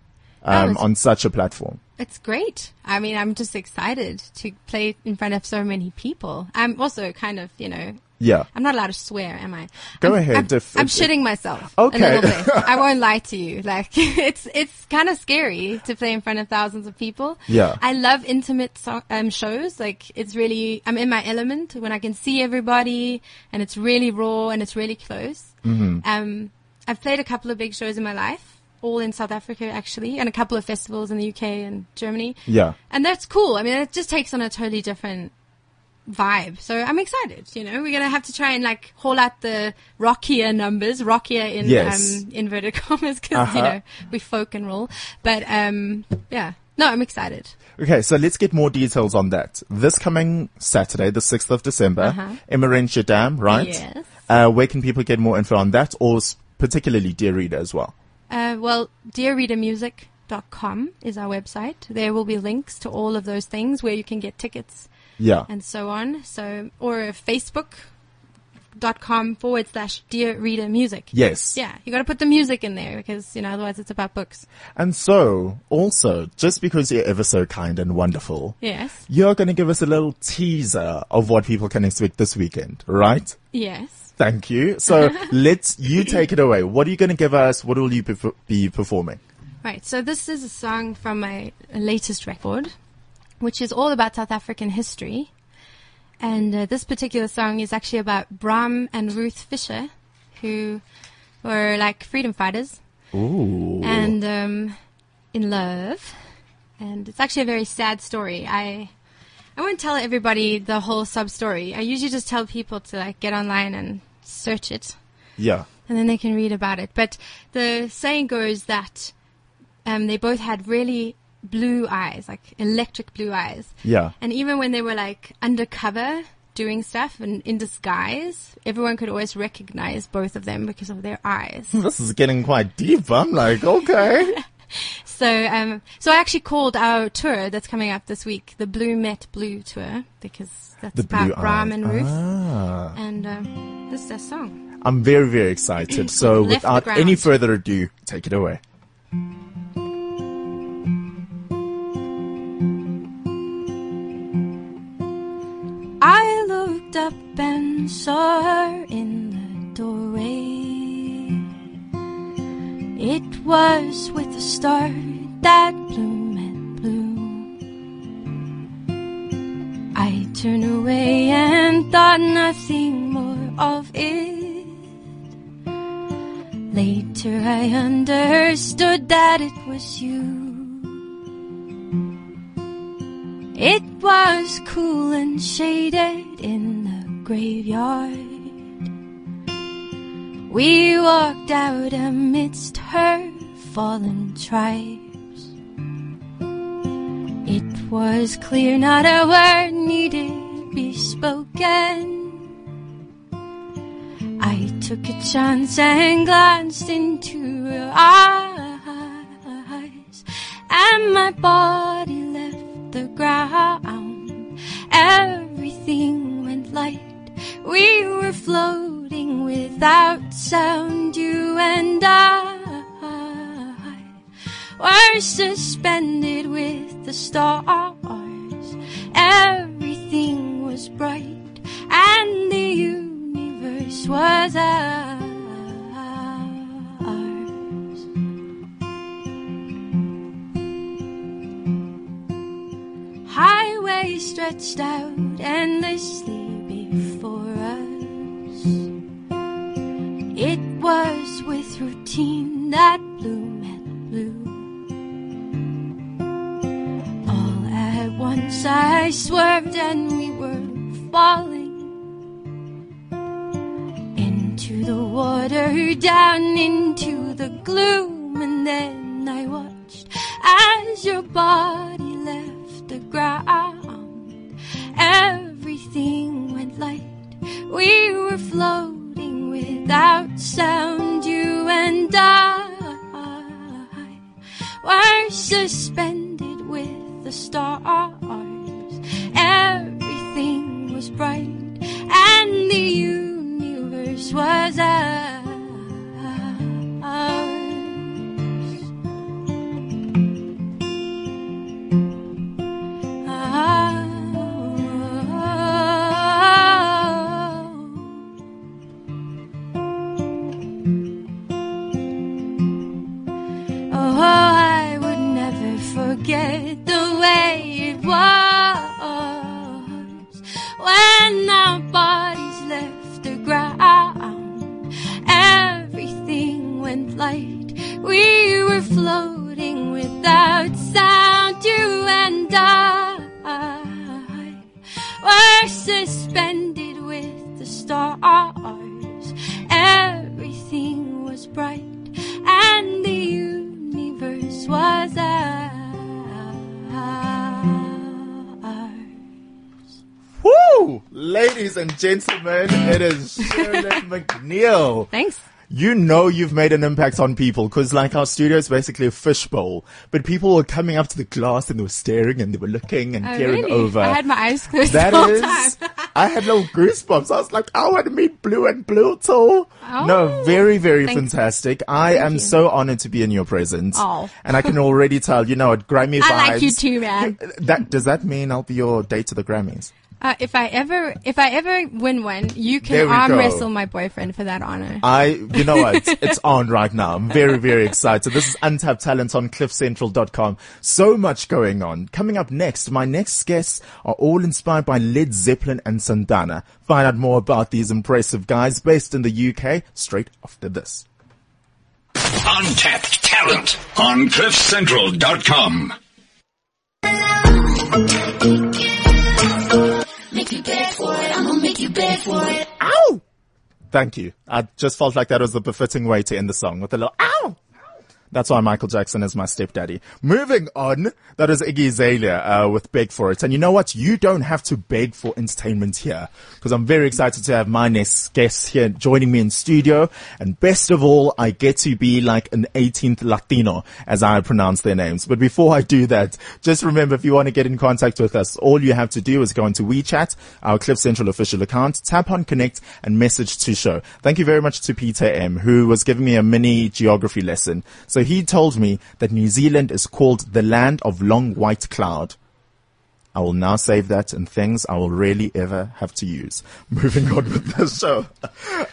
[0.43, 1.79] um, it's- on such a platform?
[1.99, 2.71] It's great.
[2.83, 6.47] I mean, I'm just excited to play in front of so many people.
[6.55, 8.45] I'm also kind of, you know, Yeah.
[8.55, 9.67] I'm not allowed to swear, am I?
[9.99, 11.75] Go I'm, ahead, I'm, if- I'm if- shitting myself.
[11.77, 12.19] Okay.
[12.55, 13.61] I won't lie to you.
[13.61, 17.37] Like, it's, it's kind of scary to play in front of thousands of people.
[17.47, 17.75] Yeah.
[17.83, 19.79] I love intimate so- um, shows.
[19.79, 23.21] Like, it's really, I'm in my element when I can see everybody
[23.53, 25.50] and it's really raw and it's really close.
[25.65, 25.99] Mm-hmm.
[26.05, 26.51] Um,
[26.87, 30.17] I've played a couple of big shows in my life, all in South Africa actually,
[30.19, 32.35] and a couple of festivals in the UK and Germany.
[32.45, 32.73] Yeah.
[32.89, 33.55] And that's cool.
[33.55, 35.31] I mean, it just takes on a totally different
[36.09, 36.59] vibe.
[36.59, 37.47] So I'm excited.
[37.55, 41.43] You know, we're gonna have to try and like haul out the rockier numbers, rockier
[41.45, 42.23] in Yes.
[42.23, 43.57] um, inverted commas, because Uh-huh.
[43.57, 44.89] you know we folk and roll.
[45.23, 47.49] But um, yeah, no, I'm excited.
[47.79, 49.61] Okay, so let's get more details on that.
[49.69, 52.35] This coming Saturday, the 6th of December, Uh-huh.
[52.51, 53.67] Emmarentia Dam, right?
[53.67, 54.05] Yes.
[54.31, 56.19] Uh, where can people get more info on that, or
[56.57, 57.93] particularly Dear Reader as well?
[58.29, 61.75] Uh, well, dearreadermusic.com is our website.
[61.89, 64.87] There will be links to all of those things where you can get tickets
[65.19, 65.45] Yeah.
[65.49, 66.23] and so on.
[66.23, 71.09] So, or facebook.com forward slash dear reader music.
[71.11, 71.57] Yes.
[71.57, 74.13] Yeah, you got to put the music in there because you know otherwise it's about
[74.13, 74.47] books.
[74.77, 79.53] And so, also, just because you're ever so kind and wonderful, Yes, you're going to
[79.53, 83.35] give us a little teaser of what people can expect this weekend, right?
[83.51, 84.00] yes.
[84.21, 84.77] Thank you.
[84.77, 86.61] So let's, you take it away.
[86.61, 87.65] What are you going to give us?
[87.65, 89.19] What will you perf- be performing?
[89.63, 89.83] Right.
[89.83, 92.71] So this is a song from my latest record,
[93.39, 95.31] which is all about South African history.
[96.19, 99.87] And uh, this particular song is actually about Bram and Ruth Fischer,
[100.41, 100.81] who
[101.41, 102.79] were like freedom fighters
[103.15, 103.81] Ooh.
[103.83, 104.77] and um,
[105.33, 106.13] in love.
[106.79, 108.45] And it's actually a very sad story.
[108.47, 108.91] I
[109.57, 111.73] I won't tell everybody the whole sub story.
[111.73, 114.01] I usually just tell people to like get online and
[114.41, 114.95] search it
[115.37, 115.65] Yeah.
[115.87, 116.89] and then they can read about it.
[116.93, 117.17] But
[117.53, 119.11] the saying goes that
[119.85, 123.73] um, they both had really blue eyes, like electric blue eyes.
[123.83, 124.11] Yeah.
[124.21, 126.23] And even when they were like undercover
[126.53, 131.19] doing stuff and in disguise, everyone could always recognize both of them because of their
[131.23, 131.67] eyes.
[131.73, 133.09] This is getting quite deep.
[133.09, 134.35] I'm like, okay.
[135.05, 138.95] so, um, so I actually called our tour that's coming up this week the Blue
[138.95, 142.03] Met Blue tour because that's The about and Ruth.
[142.07, 142.93] Ah.
[142.97, 143.45] And um,
[143.91, 144.79] this their song.
[144.83, 146.09] I'm very, very excited.
[146.21, 148.61] so, Left without any further ado, take it away.
[156.01, 160.47] I looked up and saw her in the doorway.
[162.97, 164.93] It was with a start
[165.41, 167.11] that bloom and blue.
[169.97, 173.10] I turned away and thought nothing
[173.61, 174.65] of it.
[176.73, 180.49] Later I understood that it was you.
[183.55, 188.31] It was cool and shaded in the graveyard.
[190.51, 193.31] We walked out amidst her
[193.73, 195.41] fallen tribes.
[197.45, 200.33] It was clear not a word needed
[200.73, 202.20] be spoken.
[204.43, 209.35] I took a chance and glanced into her eyes,
[210.69, 214.59] and my body left the ground.
[214.91, 216.99] Everything went light.
[217.63, 222.57] We were floating without sound, you and I
[224.79, 228.75] were suspended with the stars.
[229.13, 231.59] Everything was bright,
[231.91, 232.71] and the
[234.07, 235.19] was ours.
[243.27, 246.40] Highway stretched out endlessly
[265.95, 270.07] down into the gloom, and then I watched
[270.43, 274.57] as your body left the ground.
[274.97, 277.03] Everything went light.
[277.71, 282.71] We were floating without sound, you and I
[284.83, 288.10] were suspended with the stars.
[327.21, 327.77] Light.
[327.99, 333.19] We were floating without sound, you and I
[335.23, 339.33] were suspended with the stars.
[339.69, 342.09] Everything was bright,
[342.43, 345.71] and the universe was ours.
[350.41, 351.03] Woo!
[351.11, 355.07] Ladies and gentlemen, it is Charlotte MacNeil.
[355.11, 355.39] Thanks.
[355.73, 359.11] You know you've made an impact on people because like our studio is basically a
[359.11, 362.57] fishbowl, but people were coming up to the glass and they were staring and they
[362.57, 363.71] were looking and Oh, peering really?
[363.71, 364.01] over.
[364.01, 365.89] I had my eyes closed That is, time.
[366.15, 367.31] I had little goosebumps.
[367.33, 369.65] I was like, oh, I want to meet Blue and Blue too.
[369.89, 371.31] no, Oh, very, very thanks.
[371.31, 371.81] fantastic.
[371.87, 372.39] I am you.
[372.39, 373.95] so honored to be in your presence.
[373.97, 374.29] Oh.
[374.43, 376.23] And I can already tell, you know what, Grammy vibes.
[376.31, 377.37] I like you too, man.
[377.59, 379.93] That, does that mean I'll be your date to the Grammys?
[380.21, 383.37] Uh, if I ever, if I ever win one, you can arm go.
[383.37, 384.99] wrestle my boyfriend for that honor.
[385.01, 386.07] I, you know what?
[386.21, 387.15] It's on right now.
[387.15, 388.31] I'm very, very excited.
[388.31, 390.57] This is Untapped Talent on cliffcentral.com.
[390.79, 392.07] So much going on.
[392.09, 396.63] Coming up next, my next guests are all inspired by Led Zeppelin and Santana.
[396.83, 401.05] Find out more about these impressive guys based in the UK straight after this.
[402.13, 405.93] Untapped talent on cliffcentral.com.
[410.31, 411.37] Make you beg for it.
[411.37, 412.67] I'm gonna make you beg for it.
[412.79, 413.21] Ow!
[413.91, 414.31] Thank you.
[414.47, 416.97] I just felt like that was the befitting way to end the song with a
[416.97, 417.55] little ow!
[418.31, 420.01] That's why Michael Jackson is my stepdaddy.
[420.21, 423.43] Moving on, that is Iggy Azalea uh, with Beg For It.
[423.43, 423.93] And you know what?
[423.93, 427.89] You don't have to beg for entertainment here because I'm very excited to have my
[427.89, 430.09] next guest here joining me in studio.
[430.39, 434.81] And best of all, I get to be like an 18th Latino as I pronounce
[434.81, 435.25] their names.
[435.25, 438.35] But before I do that, just remember if you want to get in contact with
[438.35, 442.01] us, all you have to do is go into WeChat, our Cliff Central official account,
[442.03, 444.01] tap on connect and message to show.
[444.21, 447.83] Thank you very much to Peter M, who was giving me a mini geography lesson.
[448.07, 452.35] So he told me that New Zealand is called the land of long white cloud.
[453.33, 456.63] I will now save that and things I will rarely ever have to use.
[456.89, 458.25] Moving on with the show.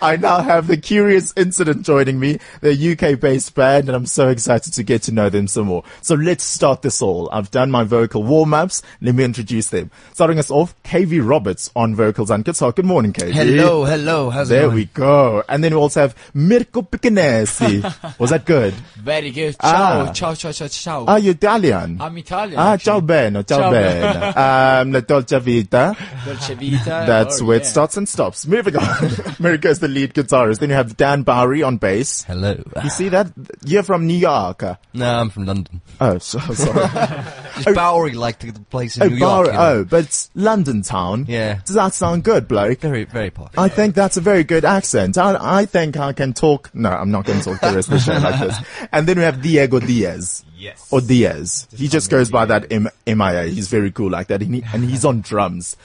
[0.01, 2.39] I now have the Curious Incident joining me.
[2.61, 5.83] They're UK based band and I'm so excited to get to know them some more.
[6.03, 7.29] So let's start this all.
[7.33, 8.83] I've done my vocal warm ups.
[9.01, 9.91] Let me introduce them.
[10.13, 12.71] Starting us off, KV Roberts on vocals and guitar.
[12.71, 13.33] Good morning, KV.
[13.33, 14.31] Hello, hello.
[14.31, 14.69] How's it going?
[14.69, 15.43] There we go.
[15.49, 17.83] And then we also have Mirko Picanesi.
[18.21, 18.73] Was that good?
[18.97, 19.57] Very good.
[19.61, 20.13] Ah.
[20.15, 21.05] Ciao, ciao, ciao, ciao, ciao.
[21.07, 22.01] Are you Italian?
[22.01, 22.59] I'm Italian.
[22.59, 22.85] Ah, actually.
[22.85, 24.28] ciao bene, ciao, Ciao bene.
[24.37, 25.97] Um, La Dolce Vita.
[26.25, 27.05] Dolce Vita.
[27.07, 28.47] That's oh, where it starts and stops.
[28.47, 28.85] Moving on.
[29.41, 30.59] Mirko's the lead guitarist.
[30.59, 32.25] Then you have Dan Bowery on bass.
[32.25, 32.63] Hello.
[32.83, 33.33] You see that?
[33.65, 34.63] You're from New York.
[34.95, 35.81] No, I'm from London.
[36.01, 36.89] Oh, so, sorry.
[37.63, 39.21] Just Bowery, like the, the place in oh, New York.
[39.21, 39.47] Bowery.
[39.49, 39.61] you know.
[39.61, 41.27] Oh, but it's London town.
[41.29, 41.61] Yeah.
[41.65, 42.81] Does that sound good, bloke?
[42.81, 43.53] Very, very posh.
[43.57, 45.19] I think that's a very good accent.
[45.19, 46.75] I, I think I can talk.
[46.75, 48.59] No, I'm not going to talk the rest of the show like this.
[48.93, 50.45] And then we have Diego Diaz.
[50.57, 50.89] Yes.
[50.91, 51.69] Or Diaz.
[51.75, 53.45] He just goes by that M- MIA.
[53.45, 54.43] He's very cool like that.
[54.43, 55.77] And, he, and he's on drums.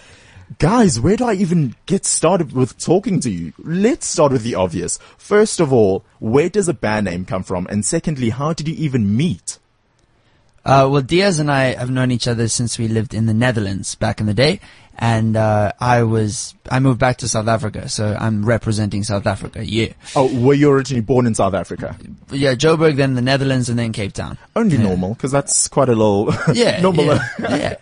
[0.60, 3.54] Guys, where do I even get started with talking to you?
[3.58, 5.00] Let's start with the obvious.
[5.18, 7.66] First of all, where does a band name come from?
[7.68, 9.58] And secondly, how did you even meet?
[10.66, 13.96] Uh, well, Diaz and I have known each other since we lived in the Netherlands
[13.96, 14.62] back in the day,
[14.98, 19.66] and uh, I was I moved back to South Africa, so I'm representing South Africa.
[19.66, 21.98] Yeah, Oh, were you originally born in South Africa?
[22.32, 24.38] yeah, Joburg, then the Netherlands, and then Cape Town.
[24.56, 27.06] Only normal, because that's quite a little Yeah, normal.
[27.06, 27.76] yeah, yeah.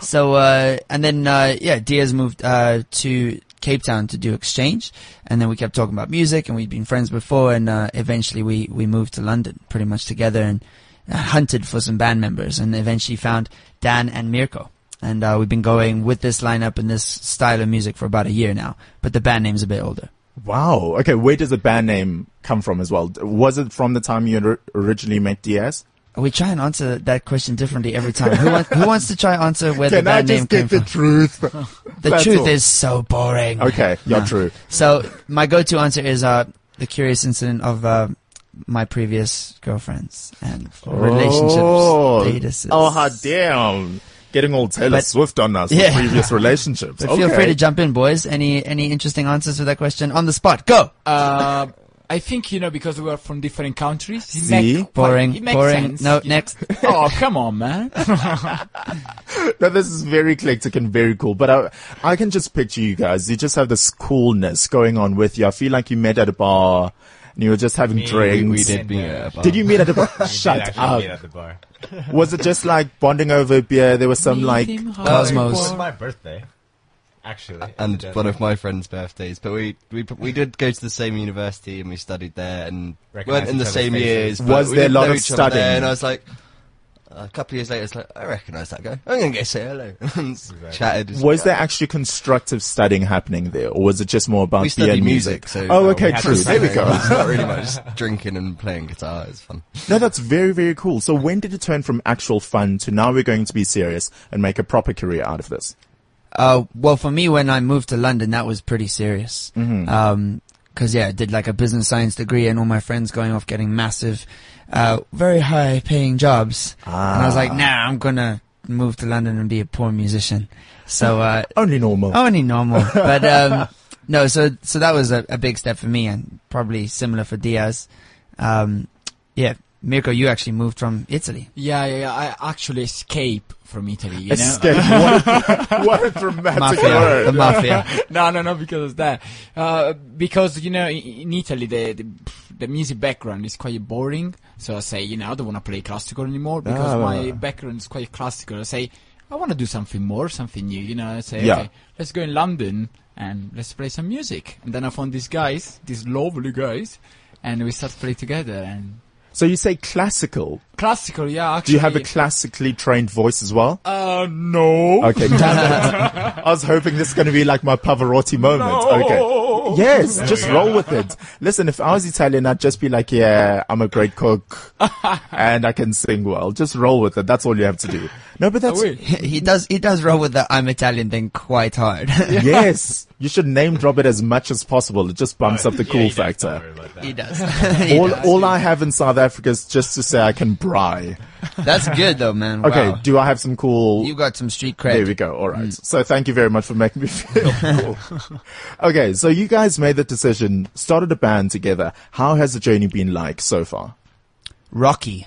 [0.00, 4.92] So uh, and then uh, yeah, Diaz moved uh, to Cape Town to do exchange,
[5.26, 8.44] and then we kept talking about music, and we'd been friends before, and uh, eventually
[8.44, 10.64] we we moved to London pretty much together and
[11.10, 13.48] hunted for some band members, and eventually found
[13.80, 14.70] Dan and Mirko.
[15.00, 18.26] And uh, we've been going with this lineup and this style of music for about
[18.26, 20.08] a year now, but the band name's a bit older.
[20.44, 20.96] Wow.
[21.00, 23.12] Okay, where does the band name come from as well?
[23.20, 25.84] Was it from the time you originally met Diaz?
[26.16, 28.34] We try and answer that question differently every time.
[28.36, 30.70] Who, want, who wants to try answer where the Can I band name came get
[30.70, 30.86] the from?
[30.86, 31.40] truth?
[32.02, 32.46] The That's truth all.
[32.48, 33.60] is so boring.
[33.60, 34.24] Okay, you're Nah.
[34.26, 34.50] true.
[34.68, 36.44] So my go-to answer is uh,
[36.78, 38.08] the curious incident of uh,
[38.66, 42.68] my previous girlfriends and relationships Oh, statuses.
[42.70, 44.00] oh, hot damn.
[44.32, 45.86] Getting all Taylor But- Swift on us Yeah.
[45.94, 47.02] with previous relationships.
[47.06, 48.26] But feel free to jump in, boys.
[48.26, 50.66] Any any interesting answers to that question on the spot?
[50.66, 50.90] Go.
[51.06, 51.68] Uh,
[52.10, 54.24] I think, you know, because we are from different countries.
[54.24, 54.76] See?
[54.78, 55.34] make Boring.
[55.34, 55.98] it Boring.
[55.98, 56.56] sense, no, next.
[56.82, 57.90] oh, come on, man.
[59.60, 61.34] No, this is very eclectic and very cool.
[61.34, 61.70] But I,
[62.02, 63.28] I can just picture you guys.
[63.30, 65.46] You just have this coolness going on with you.
[65.46, 66.92] I feel like you met at a bar
[67.38, 68.50] and you were just having drinks.
[68.50, 69.42] we did meet at a bar.
[69.44, 70.08] Did you meet at the bar?
[70.26, 71.00] Shut up.
[71.00, 71.60] meet at the bar.
[72.12, 73.96] Was it just like bonding over beer?
[73.96, 75.52] There was some like, It Cosmos.
[75.52, 76.42] was my birthday,
[77.24, 77.72] actually.
[77.78, 79.38] and one of my friends' birthdays.
[79.38, 82.96] But we, we we did go to the same university and we studied there and
[83.12, 84.40] Recognise weren't in the same faces.
[84.40, 84.42] years.
[84.42, 85.76] Was there a lot of each other there, studying?
[85.76, 86.24] And I was like,
[87.24, 88.98] a couple of years later, it's like I recognise that guy.
[89.06, 89.94] I'm gonna go say hello.
[90.16, 91.10] and Chatted.
[91.10, 94.66] Was like, there actually constructive studying happening there or was it just more about We
[94.66, 96.34] beer studied and music, so oh, uh, okay, we true.
[96.34, 96.90] to There we go.
[96.90, 99.26] It's not really much just drinking and playing guitar.
[99.28, 99.62] It's fun.
[99.88, 101.00] No, that's very, very cool.
[101.00, 104.10] So when did it turn from actual fun to now we're going to be serious
[104.32, 105.76] and make a proper career out of this?
[106.32, 109.52] Uh, well, for me, when I moved to London, that was pretty serious.
[109.56, 109.88] Mm-hmm.
[109.88, 110.42] Um
[110.74, 113.46] 'cause yeah, I did like a business science degree, and all my friends going off
[113.46, 114.26] getting massive,
[114.72, 119.38] uh, very high paying jobs, and I was like, nah, I'm gonna move to London
[119.38, 120.48] and be a poor musician.
[120.86, 122.16] So, uh, Only normal.
[122.16, 123.68] only normal, but um,
[124.08, 124.26] no.
[124.26, 127.88] So, so that was a, a big step for me, and probably similar for Diaz.
[128.38, 128.88] Um,
[129.34, 131.48] yeah, Mirko, you actually moved from Italy.
[131.54, 132.12] yeah, yeah, yeah.
[132.40, 134.34] I actually escaped from Italy, you know.
[134.34, 134.76] Escape.
[134.76, 137.26] what, what a dramatic Mafia, word.
[137.26, 137.86] the mafia.
[138.10, 139.22] no, no, no, because of that.
[139.54, 142.06] Uh, because you know, in Italy, the, the
[142.58, 144.34] the music background is quite boring.
[144.56, 146.98] So I say, you know, I don't want to play classical anymore because Ah.
[146.98, 148.58] my background is quite classical.
[148.58, 148.90] I say,
[149.30, 150.80] I want to do something more, something new.
[150.80, 151.58] You know, I say, Yeah.
[151.60, 154.58] okay, let's go in London and let's play some music.
[154.64, 156.98] And then I found these guys, these lovely guys,
[157.44, 158.54] and we start to play together.
[158.54, 158.98] And
[159.38, 160.60] So you say classical.
[160.76, 161.58] classical, yeah.
[161.58, 163.80] Actually, Do you have a classically trained voice as well?
[163.84, 165.04] Uh, no.
[165.04, 166.38] Okay, damn it.
[166.44, 168.72] I was hoping this is going to be like my Pavarotti moment.
[168.72, 169.80] Okay.
[169.80, 171.14] Yes, just roll with it.
[171.40, 174.74] Listen, if I was Italian, I'd just be like, yeah, I'm a great cook
[175.30, 176.50] and I can sing well.
[176.50, 177.28] Just roll with it.
[177.28, 178.08] That's all you have to do.
[178.40, 178.98] No, but that's, wait.
[178.98, 182.08] he does he does roll with the I'm Italian thing quite hard.
[182.08, 185.10] yes, you should name drop it as much as possible.
[185.10, 186.60] It just bumps up the Yeah, cool you factor.
[186.62, 187.04] worry about that.
[187.04, 187.38] he does.
[187.88, 188.26] He All, does.
[188.26, 191.18] all I have in South Africa is just to say I can braai.
[191.58, 192.64] That's good though, man.
[192.64, 193.00] Okay, Wow.
[193.02, 194.04] do I have some cool?
[194.04, 194.92] You got some street cred.
[194.92, 195.34] There we go.
[195.36, 195.66] All right.
[195.68, 195.84] Mm.
[195.84, 198.38] So thank you very much for making me feel cool.
[198.82, 201.92] okay, so you guys made the decision, started a band together.
[202.12, 203.94] How has the journey been like so far?
[204.70, 205.26] Rocky.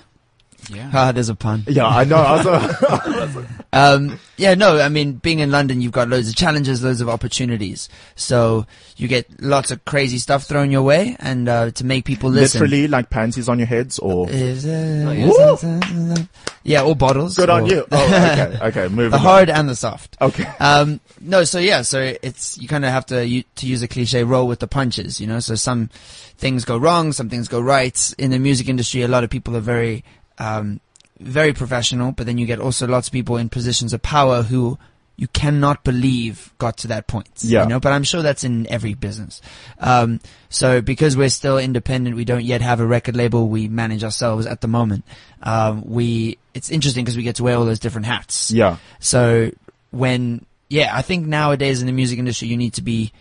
[0.70, 0.90] Yeah.
[0.92, 1.64] Ah, there's a pun.
[1.66, 2.16] Yeah, I know.
[2.16, 3.44] I was,
[3.74, 7.08] Um, yeah, no, I mean, being in London, you've got loads of challenges, loads of
[7.08, 7.88] opportunities.
[8.16, 8.66] So
[8.98, 12.60] you get lots of crazy stuff thrown your way, and uh, to make people listen.
[12.60, 14.28] literally like panties on your heads or
[16.64, 17.36] yeah, or bottles.
[17.36, 17.86] good on you.
[17.92, 19.22] Oh, okay, okay, moving the on.
[19.22, 20.16] hard and the soft.
[20.20, 20.44] Okay.
[20.60, 23.88] Um, no, so yeah, so it's you kind of have to u- to use a
[23.88, 25.40] cliche, roll with the punches, you know.
[25.40, 25.88] So some
[26.36, 28.14] things go wrong, some things go right.
[28.18, 30.04] In the music industry, a lot of people are very,
[30.38, 30.80] um,
[31.20, 34.78] very professional, but then you get also lots of people in positions of power who
[35.16, 37.28] you cannot believe got to that point.
[37.38, 37.62] Yeah.
[37.62, 39.40] You know, but I'm sure that's in every business.
[39.78, 43.48] Um, so because we're still independent, we don't yet have a record label.
[43.48, 45.04] We manage ourselves at the moment.
[45.42, 48.50] Um, we, it's interesting because we get to wear all those different hats.
[48.50, 48.78] Yeah.
[49.00, 49.52] So
[49.90, 53.12] when, yeah, I think nowadays in the music industry, you need to be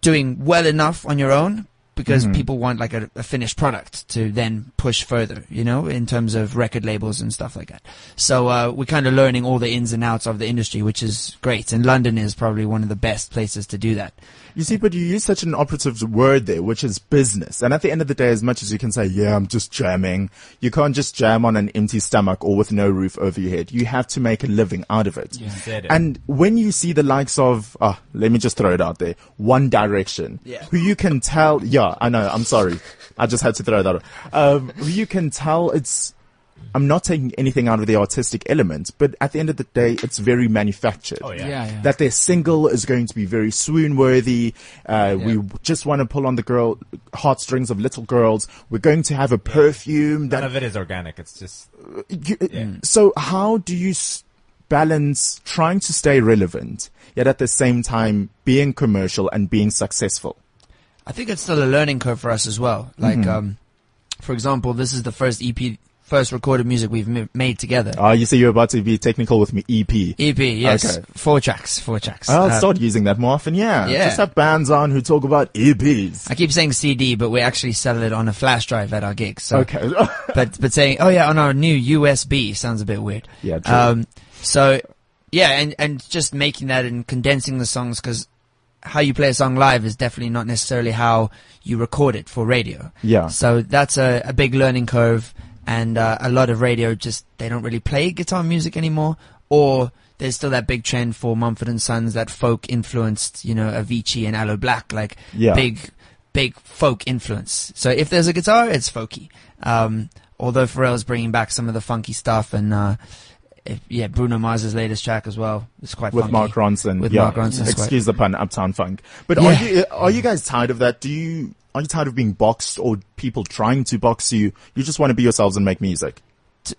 [0.00, 1.66] doing well enough on your own
[1.98, 2.34] because Mhm.
[2.34, 6.34] people want like a, a finished product to then push further, you know, in terms
[6.36, 7.82] of record labels and stuff like that.
[8.16, 11.02] So, uh, we're kind of learning all the ins and outs of the industry, which
[11.02, 11.72] is great.
[11.72, 14.14] And London is probably one of the best places to do that.
[14.58, 17.62] You see, but you use such an operative word there, which is business.
[17.62, 19.46] And at the end of the day, as much as you can say, yeah, I'm
[19.46, 23.40] just jamming, you can't just jam on an empty stomach or with no roof over
[23.40, 23.70] your head.
[23.70, 25.38] You have to make a living out of it.
[25.40, 25.92] You said it.
[25.92, 29.14] And when you see the likes of, ah, let me just throw it out there,
[29.36, 30.64] One Direction, Yeah.
[30.64, 32.80] who you can tell, yeah, I know, I'm sorry.
[33.16, 34.02] I just had to throw that out.
[34.32, 36.14] Um, who you can tell it's,
[36.74, 39.64] I'm not taking anything out of the artistic element, but at the end of the
[39.64, 41.48] day, it's very manufactured Oh, yeah.
[41.48, 41.80] Yeah, yeah.
[41.82, 44.52] that their single is going to be very swoon worthy.
[44.86, 46.78] Uh, We just want to pull on the girl
[47.14, 48.46] heartstrings of little girls.
[48.68, 50.44] We're going to have a perfume None that.
[50.44, 51.18] of it is organic.
[51.18, 51.68] It's just
[52.10, 52.66] You, Yeah.
[52.84, 54.22] So how do you s-
[54.68, 60.36] balance trying to stay relevant, yet at the same time being commercial and being successful?
[61.06, 62.92] I think it's still a learning curve for us as well.
[62.98, 63.56] Like, um,
[64.20, 65.78] for example, this is the first EP,
[66.08, 67.92] first recorded music we've m- made together.
[67.98, 69.62] Ah, you say you're about to be technical with me.
[69.68, 70.14] EP.
[70.18, 70.96] EP, yes.
[70.98, 71.06] Okay.
[71.14, 72.28] Four tracks, four tracks.
[72.28, 73.54] I'll Uh, start using that more often.
[73.54, 73.86] Yeah.
[73.88, 74.06] yeah.
[74.06, 76.30] Just have bands on who talk about EPs.
[76.30, 79.14] I keep saying CD, but we actually sell it on a flash drive at our
[79.14, 79.42] gigs.
[79.42, 79.58] So.
[79.58, 79.90] Okay.
[80.34, 83.28] but but saying oh yeah on our new USB sounds a bit weird.
[83.42, 83.74] Yeah, true.
[83.74, 84.06] Um,
[84.40, 84.80] so
[85.30, 88.26] yeah, and and just making that and condensing the songs because
[88.82, 91.30] how you play a song live is definitely not necessarily how
[91.64, 92.90] you record it for radio.
[93.02, 93.26] Yeah.
[93.26, 95.34] So that's a, a big learning curve,
[95.68, 99.16] and uh, a lot of radio just they don't really play guitar music anymore,
[99.50, 103.70] or there's still that big trend for Mumford and Sons, that folk influenced, you know,
[103.70, 105.54] Avicii and Aloe Blacc, like Yeah.
[105.54, 105.78] big,
[106.32, 107.70] big folk influence.
[107.76, 109.28] So if there's a guitar, it's folky.
[109.62, 110.08] Um,
[110.40, 112.96] although Pharrell's bringing back some of the funky stuff, and uh,
[113.68, 116.32] if, yeah, Bruno Mars's latest track as well It's quite with funky.
[116.32, 117.00] Mark Ronson.
[117.00, 117.22] With yeah.
[117.24, 119.02] Mark Ronson, Excuse the pun, Uptown Funk.
[119.26, 119.48] But Yeah.
[119.48, 121.00] are you are you guys tired of that?
[121.00, 124.52] Do you are you tired of being boxed or people trying to box you?
[124.74, 126.22] You just want to be yourselves and make music.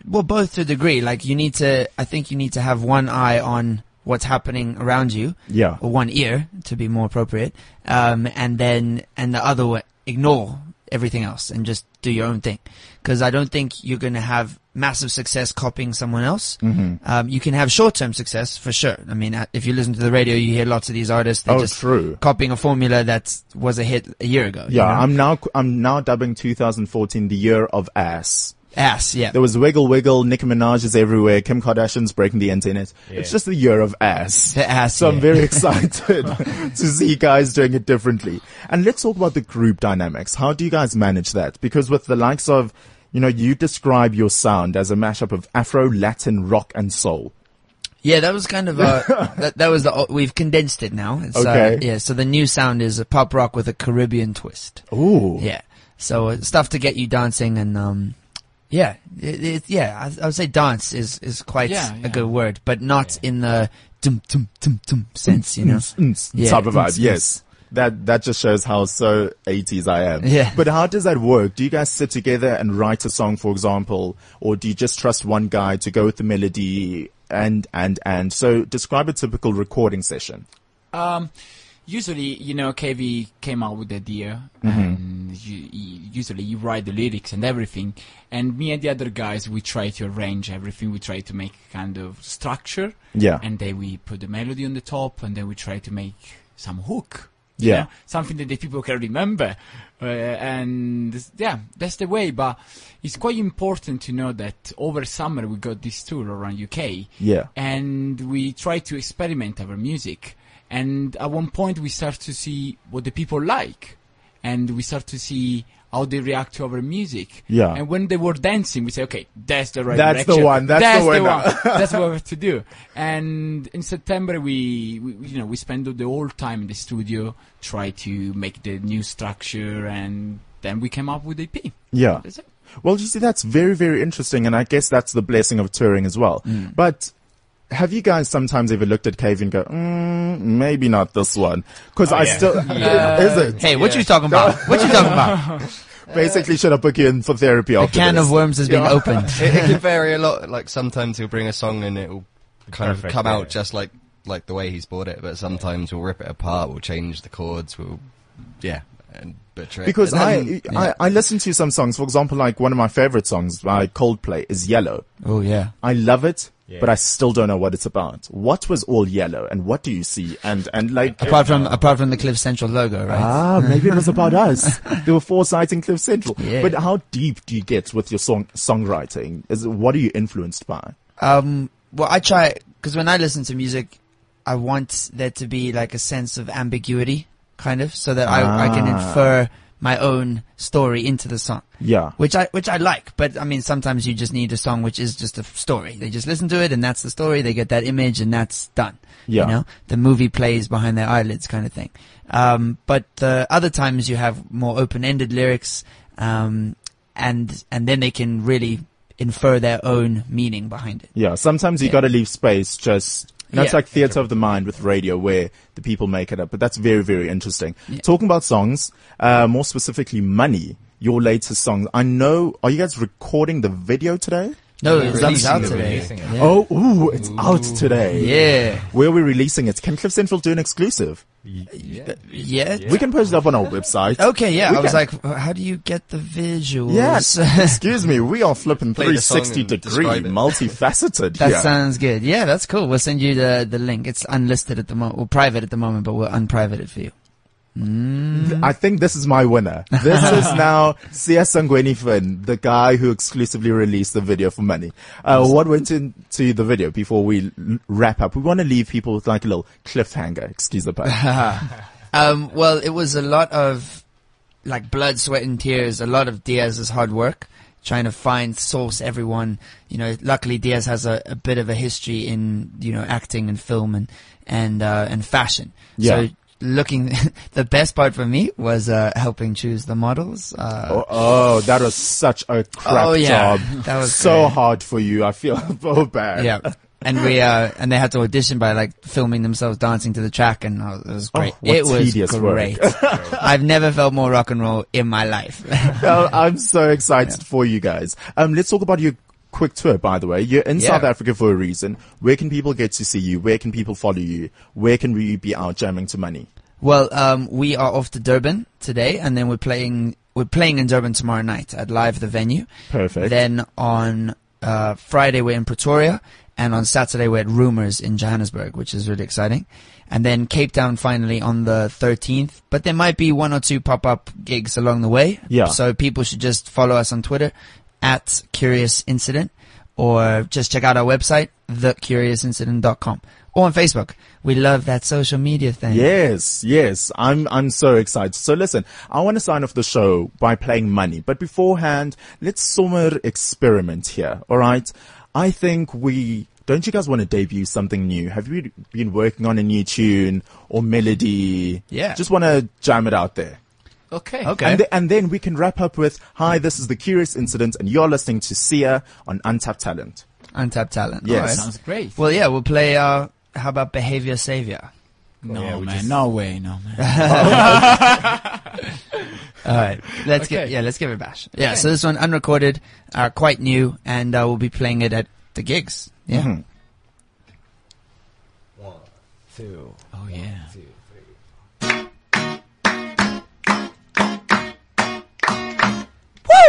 [0.07, 1.01] well, both to a degree.
[1.01, 4.75] Like you need to, I think you need to have one eye on what's happening
[4.79, 5.77] around you, Yeah.
[5.81, 10.59] or one ear to be more appropriate, um, and then and the other way, ignore
[10.91, 12.57] everything else and just do your own thing.
[13.01, 16.57] Because I don't think you're going to have massive success copying someone else.
[16.61, 16.95] Mm-hmm.
[17.05, 18.97] Um, you can have short-term success for sure.
[19.09, 21.43] I mean, uh, if you listen to the radio, you hear lots of these artists.
[21.43, 22.17] They're Oh, just true.
[22.21, 24.65] copying a formula that was a hit a year ago.
[24.69, 24.91] you Yeah, know?
[24.91, 28.55] I'm now I'm now dubbing 2014 the year of ass.
[28.75, 29.15] Ass.
[29.15, 29.31] Yeah.
[29.31, 32.93] There was wiggle wiggle, Nicki Minaj is everywhere, Kim Kardashian's breaking the internet.
[33.09, 34.53] It's just the year of ass.
[34.53, 38.41] The ass, So I'm very excited to see guys doing it differently.
[38.69, 40.35] And let's talk about the group dynamics.
[40.35, 41.59] How do you guys manage that?
[41.61, 42.73] Because with the likes of,
[43.11, 47.33] you know, you describe your sound as a mashup of Afro, Latin, rock, and soul.
[48.01, 49.01] Yeah, that was kind of uh,
[49.37, 51.19] that, that was the we've condensed it now.
[51.21, 51.75] It's, Okay.
[51.75, 54.83] Uh, yeah, so the new sound is a pop rock with a Caribbean twist.
[54.93, 55.37] Ooh.
[55.41, 55.61] Yeah.
[55.97, 58.15] So uh, stuff to get you dancing and um,
[58.69, 59.97] yeah, it, it, yeah.
[59.99, 63.41] I, I would say dance is is quite Yeah, a good word, but not in
[63.41, 63.69] the
[64.01, 65.77] tum tum tum tum sense, you know.
[65.77, 66.89] Mm, mm, Yeah, type of mm, vibe.
[66.89, 66.99] mm.
[66.99, 67.43] Yes.
[67.71, 70.25] That that just shows how so 80s I am.
[70.25, 70.51] Yeah.
[70.55, 71.53] But how does that work?
[71.55, 74.97] Do you guys sit together and write a song, for example, or do you just
[74.97, 78.33] trust one guy to go with the melody and and and?
[78.33, 80.47] So describe a typical recording session.
[80.93, 81.29] Um,
[81.89, 86.85] usually, you know, KV came out with the idea, and you, you, usually you write
[86.85, 87.93] the lyrics and everything.
[88.31, 90.91] And me and the other guys, we try to arrange everything.
[90.91, 93.39] We try to make kind of structure, Yeah.
[93.41, 96.15] and then we put the melody on the top, and then we try to make
[96.55, 97.29] some hook.
[97.61, 97.81] you Yeah.
[97.83, 99.57] know, something that the people can remember.
[100.01, 102.31] Uh, and yeah, that's the way.
[102.31, 102.57] But
[103.03, 107.47] it's quite important to know that over summer we got this tour around UK Yeah.
[107.57, 110.37] and we try to experiment our music.
[110.69, 113.97] And at one point, we start to see what the people like,
[114.43, 117.43] and we start to see how they react to our music.
[117.47, 117.73] Yeah.
[117.73, 121.03] And when they were dancing, we say, okay, that's the right That's the one, that's
[121.03, 121.55] the winner." one.
[121.63, 122.63] that's what we have to do.
[122.95, 127.35] And in September, we, we you know we spend the whole time in the studio,
[127.61, 131.71] try to make the new structure, and then we came up with the EP.
[131.91, 132.21] Yeah.
[132.23, 132.47] That's it.
[132.83, 136.05] Well, you see, that's very, very interesting, and I guess that's the blessing of touring
[136.05, 136.41] as well.
[136.41, 136.75] Mm.
[136.75, 137.11] But
[137.71, 141.63] have you guys sometimes ever looked at Cave and go, mm, maybe not this one?
[141.89, 142.37] Because I yeah.
[142.37, 143.61] still, is it?
[143.61, 144.55] Hey, what you talking about?
[144.67, 145.61] What you talking about?
[146.13, 148.25] Basically, should I book you in for therapy A after can this?
[148.25, 149.25] of worms has been opened.
[149.27, 150.49] it, it can vary a lot.
[150.49, 152.25] Like sometimes he'll bring a song and it'll
[152.71, 153.33] kind Perfect, of come yeah.
[153.33, 153.91] out just like
[154.25, 155.19] like the way he's bought it.
[155.21, 156.69] But sometimes we'll rip it apart.
[156.69, 157.77] We'll change the chords.
[157.77, 157.99] We'll
[158.61, 158.81] yeah,
[159.13, 159.85] and butcher it.
[159.85, 161.97] Because And I, then- I, I listen to some songs.
[161.97, 165.05] For example, like one of my favorite songs by Coldplay is Yellow.
[165.23, 165.69] Oh yeah.
[165.83, 166.79] I love it, Yeah.
[166.79, 168.27] but I still don't know what it's about.
[168.27, 170.37] What was all yellow, and what do you see?
[170.43, 171.19] And and like.
[171.21, 173.19] Apart from apart from the Cliff Central logo, right?
[173.19, 174.77] Ah, maybe it was about us.
[175.05, 176.35] There were four sites in Cliff Central.
[176.39, 176.61] Yeah.
[176.61, 179.43] But how deep do you get with your song songwriting?
[179.49, 180.93] Is what are you influenced by?
[181.21, 183.97] Um, well, I try because when I listen to music,
[184.45, 188.67] I want there to be like a sense of ambiguity, kind of, so that I,
[188.67, 189.07] I can Ah.
[189.07, 189.49] infer
[189.81, 192.11] my own story into the song, Yeah.
[192.17, 193.15] which I which I like.
[193.17, 195.95] But I mean, sometimes you just need a song which is just a story.
[195.95, 197.41] They just listen to it, and that's the story.
[197.41, 198.97] They get that image, and that's done.
[199.27, 199.43] Yeah.
[199.43, 201.91] You know, the movie plays behind their eyelids, kind of thing.
[202.29, 205.83] Um, but uh, other times you have more open-ended lyrics,
[206.17, 206.75] um,
[207.15, 208.79] and and then they can really
[209.17, 211.09] infer their own meaning behind it.
[211.13, 211.35] Yeah.
[211.35, 211.91] Sometimes you Yeah.
[211.93, 213.33] got to leave space just.
[213.51, 213.77] You know, it's Yeah.
[213.77, 216.77] like theater of the mind with radio where the people make it up, but that's
[216.77, 217.75] very, very interesting.
[217.87, 217.99] Yeah.
[218.01, 221.87] Talking about songs, uh, more specifically Money, your latest song.
[221.93, 224.53] I know, are you guys recording the video today?
[224.81, 225.97] No, it's releasing out it, today.
[225.97, 226.11] it.
[226.11, 226.39] Yeah.
[226.41, 228.23] Oh, ooh, it's out today.
[228.23, 228.79] Yeah.
[228.93, 229.81] Where are we releasing it?
[229.81, 231.25] Can Cliff Central do an exclusive?
[231.45, 232.15] Uh, uh, yeah.
[232.29, 232.77] Yeah.
[232.91, 234.19] We can post it up on our website.
[234.19, 234.71] Okay, yeah.
[234.71, 236.93] We I was can- like, how do you get the visuals?
[236.93, 237.37] Yes.
[237.57, 241.59] Excuse me, we are flipping Play the song 360 and degree, multifaceted that here.
[241.61, 242.23] sounds good.
[242.23, 242.87] Yeah, that's cool.
[242.87, 244.05] We'll send you the, the link.
[244.07, 245.17] It's unlisted at the moment.
[245.17, 247.11] Well, private at the moment, but we'll unprivate it for you.
[247.77, 248.63] Mm.
[248.63, 249.85] I think this is my winner.
[250.03, 254.91] This is now Sangweni Finn, the guy who exclusively released the video for money.
[255.23, 258.35] Uh, what went into the video before we l- wrap up?
[258.35, 260.49] We want to leave people with like a little cliffhanger.
[260.49, 261.09] Excuse the pun.
[262.11, 264.03] Um, well, it was a lot of
[264.65, 266.01] like blood, sweat, and tears.
[266.01, 267.47] A lot of Diaz's hard work
[267.83, 269.59] trying to find, source everyone.
[269.87, 273.49] You know, luckily Diaz has a, a bit of a history in you know acting
[273.49, 274.11] and film and
[274.47, 275.71] and uh, and fashion.
[275.97, 276.27] Yeah.
[276.27, 276.29] So
[276.61, 277.11] looking,
[277.53, 280.53] the best part for me was uh, helping choose the models.
[280.53, 283.57] Uh, oh, oh, that was such a crap Oh, yeah.
[283.57, 283.83] job.
[283.85, 284.53] That was so great.
[284.53, 285.23] hard for you.
[285.25, 286.43] I feel so bad.
[286.45, 286.59] yeah.
[287.01, 290.29] And we uh and they had to audition by like filming themselves dancing to the
[290.29, 291.53] track and uh, it was great.
[291.53, 292.77] Oh, it was tedious great.
[293.41, 295.63] I've never felt more rock and roll in my life.
[296.03, 298.17] well, I'm so excited for you guys.
[298.35, 299.13] Um, let's talk about your
[299.51, 300.41] quick tour, by the way.
[300.41, 300.87] You're in Yeah.
[300.89, 301.97] South Africa for a reason.
[302.19, 303.39] Where can people get to see you?
[303.39, 304.49] Where can people follow you?
[304.73, 306.47] Where can we be out jamming to money?
[306.81, 310.15] Well, um, we are off to Durban today, and then we're playing.
[310.35, 312.65] We're playing in Durban tomorrow night at Live the Venue.
[312.91, 313.29] Perfect.
[313.29, 316.21] Then on uh, Friday we're in Pretoria,
[316.57, 319.65] and on Saturday we're at Rumors in Johannesburg, which is really exciting.
[320.11, 322.61] And then Cape Town finally on the 13th.
[322.71, 325.39] But there might be one or two pop-up gigs along the way.
[325.49, 325.65] Yeah.
[325.65, 327.51] So people should just follow us on Twitter
[328.01, 329.51] at Curious Incident,
[329.95, 333.21] or just check out our website, thecuriousincident.com,
[333.53, 334.11] or on Facebook.
[334.43, 335.95] We love that social media thing.
[335.95, 337.11] Yes, yes.
[337.15, 338.35] I'm I'm so excited.
[338.35, 342.61] So listen, I want to sign off the show by playing money, but beforehand, let's
[342.61, 344.41] summer experiment here.
[344.49, 344.89] All right.
[345.35, 348.29] I think we don't you guys want to debut something new?
[348.29, 351.81] Have you been working on a new tune or melody?
[351.89, 352.13] Yeah.
[352.13, 353.59] Just want to jam it out there.
[354.11, 354.45] Okay.
[354.45, 354.65] Okay.
[354.65, 357.75] And, th- and then we can wrap up with, hi, this is the Curious Incident
[357.79, 360.25] and you're listening to Siya on Untapped Talent.
[360.55, 361.27] Untapped talent.
[361.27, 361.39] Yes.
[361.41, 361.55] Alright.
[361.57, 362.17] Sounds great.
[362.17, 362.97] Well, yeah, we'll play.
[362.97, 364.89] Uh, how about Behavior Savior?
[365.43, 365.95] no, yeah, man.
[365.97, 366.57] just- No way.
[366.59, 366.95] No, man.
[369.65, 371.47] All right, let's get yeah, let's give it a bash.
[371.55, 372.79] Yeah, so this one unrecorded,
[373.13, 376.09] uh, quite new, and uh, we'll be playing it at the gigs.
[376.25, 376.43] Yeah.
[376.43, 376.63] Mhm.
[378.77, 378.93] One,
[379.55, 380.58] two, Oh, yeah.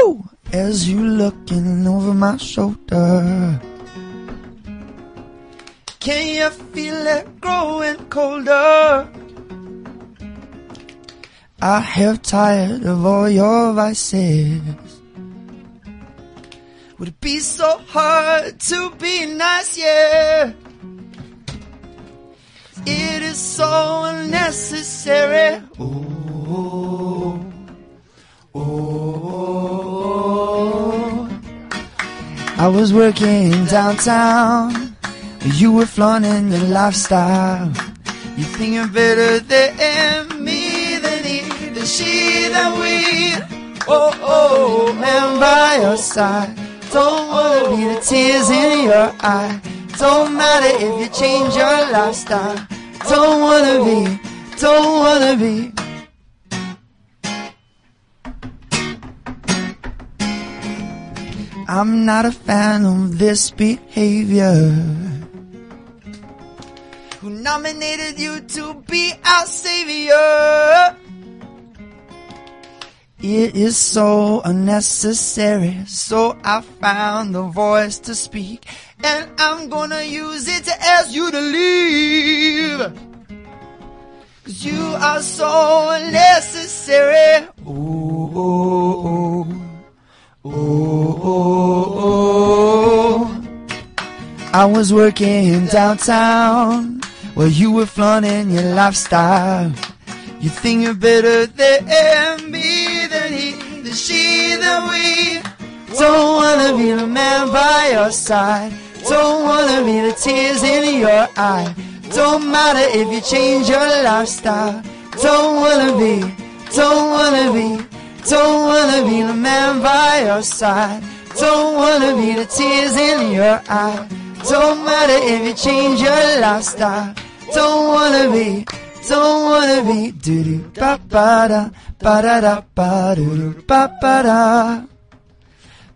[0.02, 0.24] Woo!
[0.52, 3.60] As you looking over my shoulder,
[6.00, 9.08] can you feel it growing colder?
[11.62, 14.60] I have tired of all your vices.
[16.98, 19.78] Would it be so hard to be nice?
[19.78, 20.52] Yeah.
[22.86, 25.62] It is so unnecessary.
[25.78, 26.06] Oh,
[26.48, 27.44] oh.
[28.54, 28.89] oh, oh.
[32.60, 34.94] I was working downtown.
[35.54, 37.72] You were flaunting your lifestyle.
[38.36, 41.40] You think you're better than me, than he,
[41.70, 43.32] than she, than we.
[43.88, 46.54] Oh, oh, man by your side.
[46.92, 49.58] Don't wanna be the tears in your eye.
[49.96, 52.60] Don't matter if you change your lifestyle.
[53.08, 54.20] Don't wanna be,
[54.58, 55.79] don't wanna be.
[61.70, 64.74] I'm not a fan of this behavior.
[67.20, 70.96] Who nominated you to be our savior?
[73.22, 78.66] It is so unnecessary, so I found the voice to speak,
[79.04, 82.80] and I'm gonna use it to ask you to leave.
[84.42, 87.46] Cause you are so unnecessary.
[87.64, 89.69] Ooh.
[90.42, 94.06] Oh, oh, oh, oh.
[94.54, 97.02] I was working downtown
[97.34, 99.70] where you were flaunting your lifestyle.
[100.40, 105.42] You think you're better than me, than he, than she, than we.
[105.98, 108.72] Don't wanna be the man by your side.
[109.10, 111.74] Don't wanna be the tears in your eye.
[112.14, 114.82] Don't matter if you change your lifestyle.
[115.20, 116.20] Don't wanna be,
[116.74, 117.99] don't wanna be.
[118.30, 121.02] Don't wanna be the man by your side.
[121.36, 124.06] Don't wanna be the tears in your eye.
[124.48, 127.12] Don't matter if you change your lifestyle.
[127.52, 128.64] Don't wanna be,
[129.08, 130.12] don't wanna be.
[130.12, 131.62] Do do ba ba da
[131.98, 134.40] ba da da ba do do ba ba da.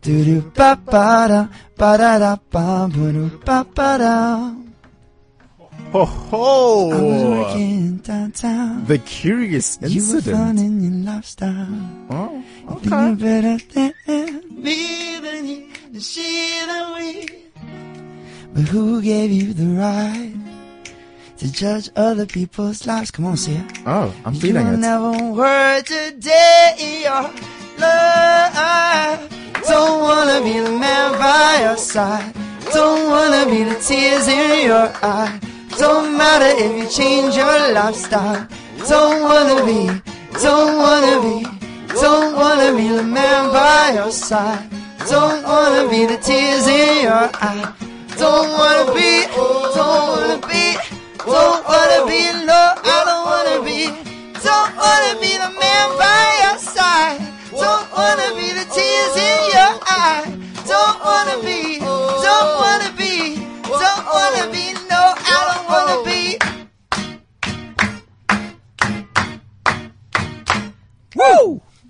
[0.03, 1.41] Do do ba ba da
[1.79, 4.64] ba da da ba ba do ba ba da.
[5.95, 7.99] Ho ho!
[8.03, 8.85] downtown.
[8.87, 10.59] The curious You were incident.
[10.59, 11.69] in your lifestyle.
[12.11, 13.15] Oh, Think you're okay.
[13.23, 16.61] better than me, than he, than she,
[16.97, 17.29] we.
[18.55, 20.35] But who gave you the right
[21.39, 23.13] to judge other people's lives?
[23.13, 23.65] Come on, see it.
[23.87, 24.79] Oh, I'm feeling You'll it.
[24.91, 27.31] never work today your
[27.79, 29.21] life.
[29.69, 32.35] Don't wanna be the man by your side.
[32.73, 35.39] Don't wanna be the tears in your eye.
[35.79, 38.47] Don't matter if you change your lifestyle.
[38.89, 39.89] Don't wanna be,
[40.41, 41.45] don't wanna be,
[42.01, 44.71] don't wanna be the man by your side.
[45.11, 47.75] Don't wanna be the tears in your eye.
[48.17, 50.77] Don't wanna be, don't wanna be,
[51.19, 53.87] don't wanna be, no, I don't wanna be.
[54.45, 57.19] Don't wanna be the man by your side.
[57.51, 58.44] Don't wanna be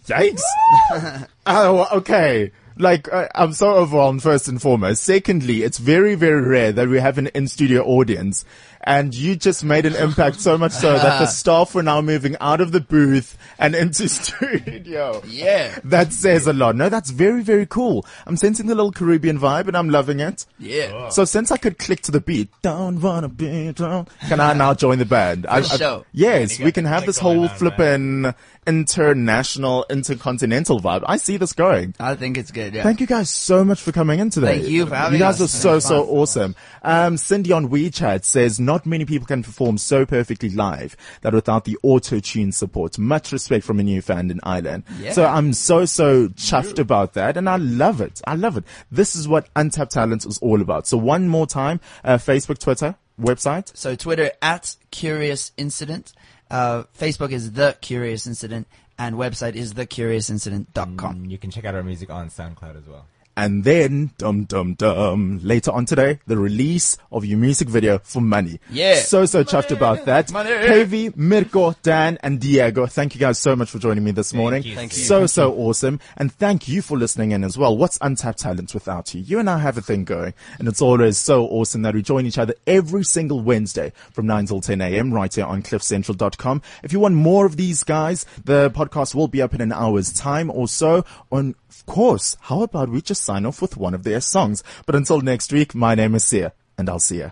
[0.06, 0.42] Yikes!
[1.46, 2.52] oh, okay.
[2.76, 5.02] Like, uh, I'm so overwhelmed first and foremost.
[5.04, 8.44] Secondly, it's very, very rare that we have an in-studio audience.
[8.86, 12.36] And you just made an impact so much so that the staff were now moving
[12.38, 15.22] out of the booth and into studio.
[15.26, 15.78] Yeah.
[15.84, 16.76] That says a lot.
[16.76, 18.04] No, that's very, very cool.
[18.26, 20.44] I'm sensing the little Caribbean vibe and I'm loving it.
[20.58, 21.08] Yeah.
[21.08, 24.74] So since I could click to the beat, don't wanna be drunk, can I now
[24.74, 25.46] join the band?
[25.46, 26.04] I, I- sure.
[26.12, 28.34] yes, we can have this whole on, flippin'
[28.66, 31.04] international, intercontinental vibe.
[31.06, 31.94] I see this going.
[32.00, 32.82] I think it's good, yeah.
[32.82, 34.58] Thank you guys so much for coming in today.
[34.58, 35.54] Thank you for having You guys us.
[35.54, 36.54] are so, so awesome.
[36.82, 41.64] Um, Cindy on WeChat says, not many people can perform so perfectly live that without
[41.64, 42.98] the auto-tune support.
[42.98, 44.84] Much respect from a new fan in Ireland.
[45.00, 45.12] Yeah.
[45.12, 48.22] So I'm so, so chuffed about that and I love it.
[48.26, 48.64] I love it.
[48.90, 50.86] This is what Untapped Talent is all about.
[50.86, 53.76] So one more time, uh, Facebook, Twitter, website.
[53.76, 56.12] So Twitter at Curious Incident.
[56.50, 58.68] Uh, Facebook is The Curious Incident.
[58.98, 61.24] And website is thecuriousincident.com.
[61.24, 63.06] Mm, You can check out our music on SoundCloud as well.
[63.36, 68.20] And then, dum dum dum, later on today, the release of your music video for
[68.20, 68.60] Money.
[68.70, 68.96] Yeah.
[68.96, 70.32] So, so chuffed about that.
[70.32, 70.50] Money.
[70.50, 74.62] KV, Mirko, Dan, and Diego, thank you guys so much for joining me this morning.
[74.62, 74.74] you.
[74.74, 75.02] Thank you.
[75.02, 75.98] So, so awesome.
[76.16, 77.76] And thank you for listening in as well.
[77.76, 79.20] What's Untapped Talent without you?
[79.20, 80.34] You and I have a thing going.
[80.58, 84.46] And it's always so awesome that we join each other every single Wednesday from 9
[84.46, 85.12] till 10 a.m.
[85.12, 86.62] right here on cliffcentral.com.
[86.82, 90.12] If you want more of these guys, the podcast will be up in an hour's
[90.12, 91.04] time or so.
[91.32, 94.62] On, of course, how about we just sign off with one of their songs?
[94.86, 97.22] But until next week, my name is Siya, and I'll see you.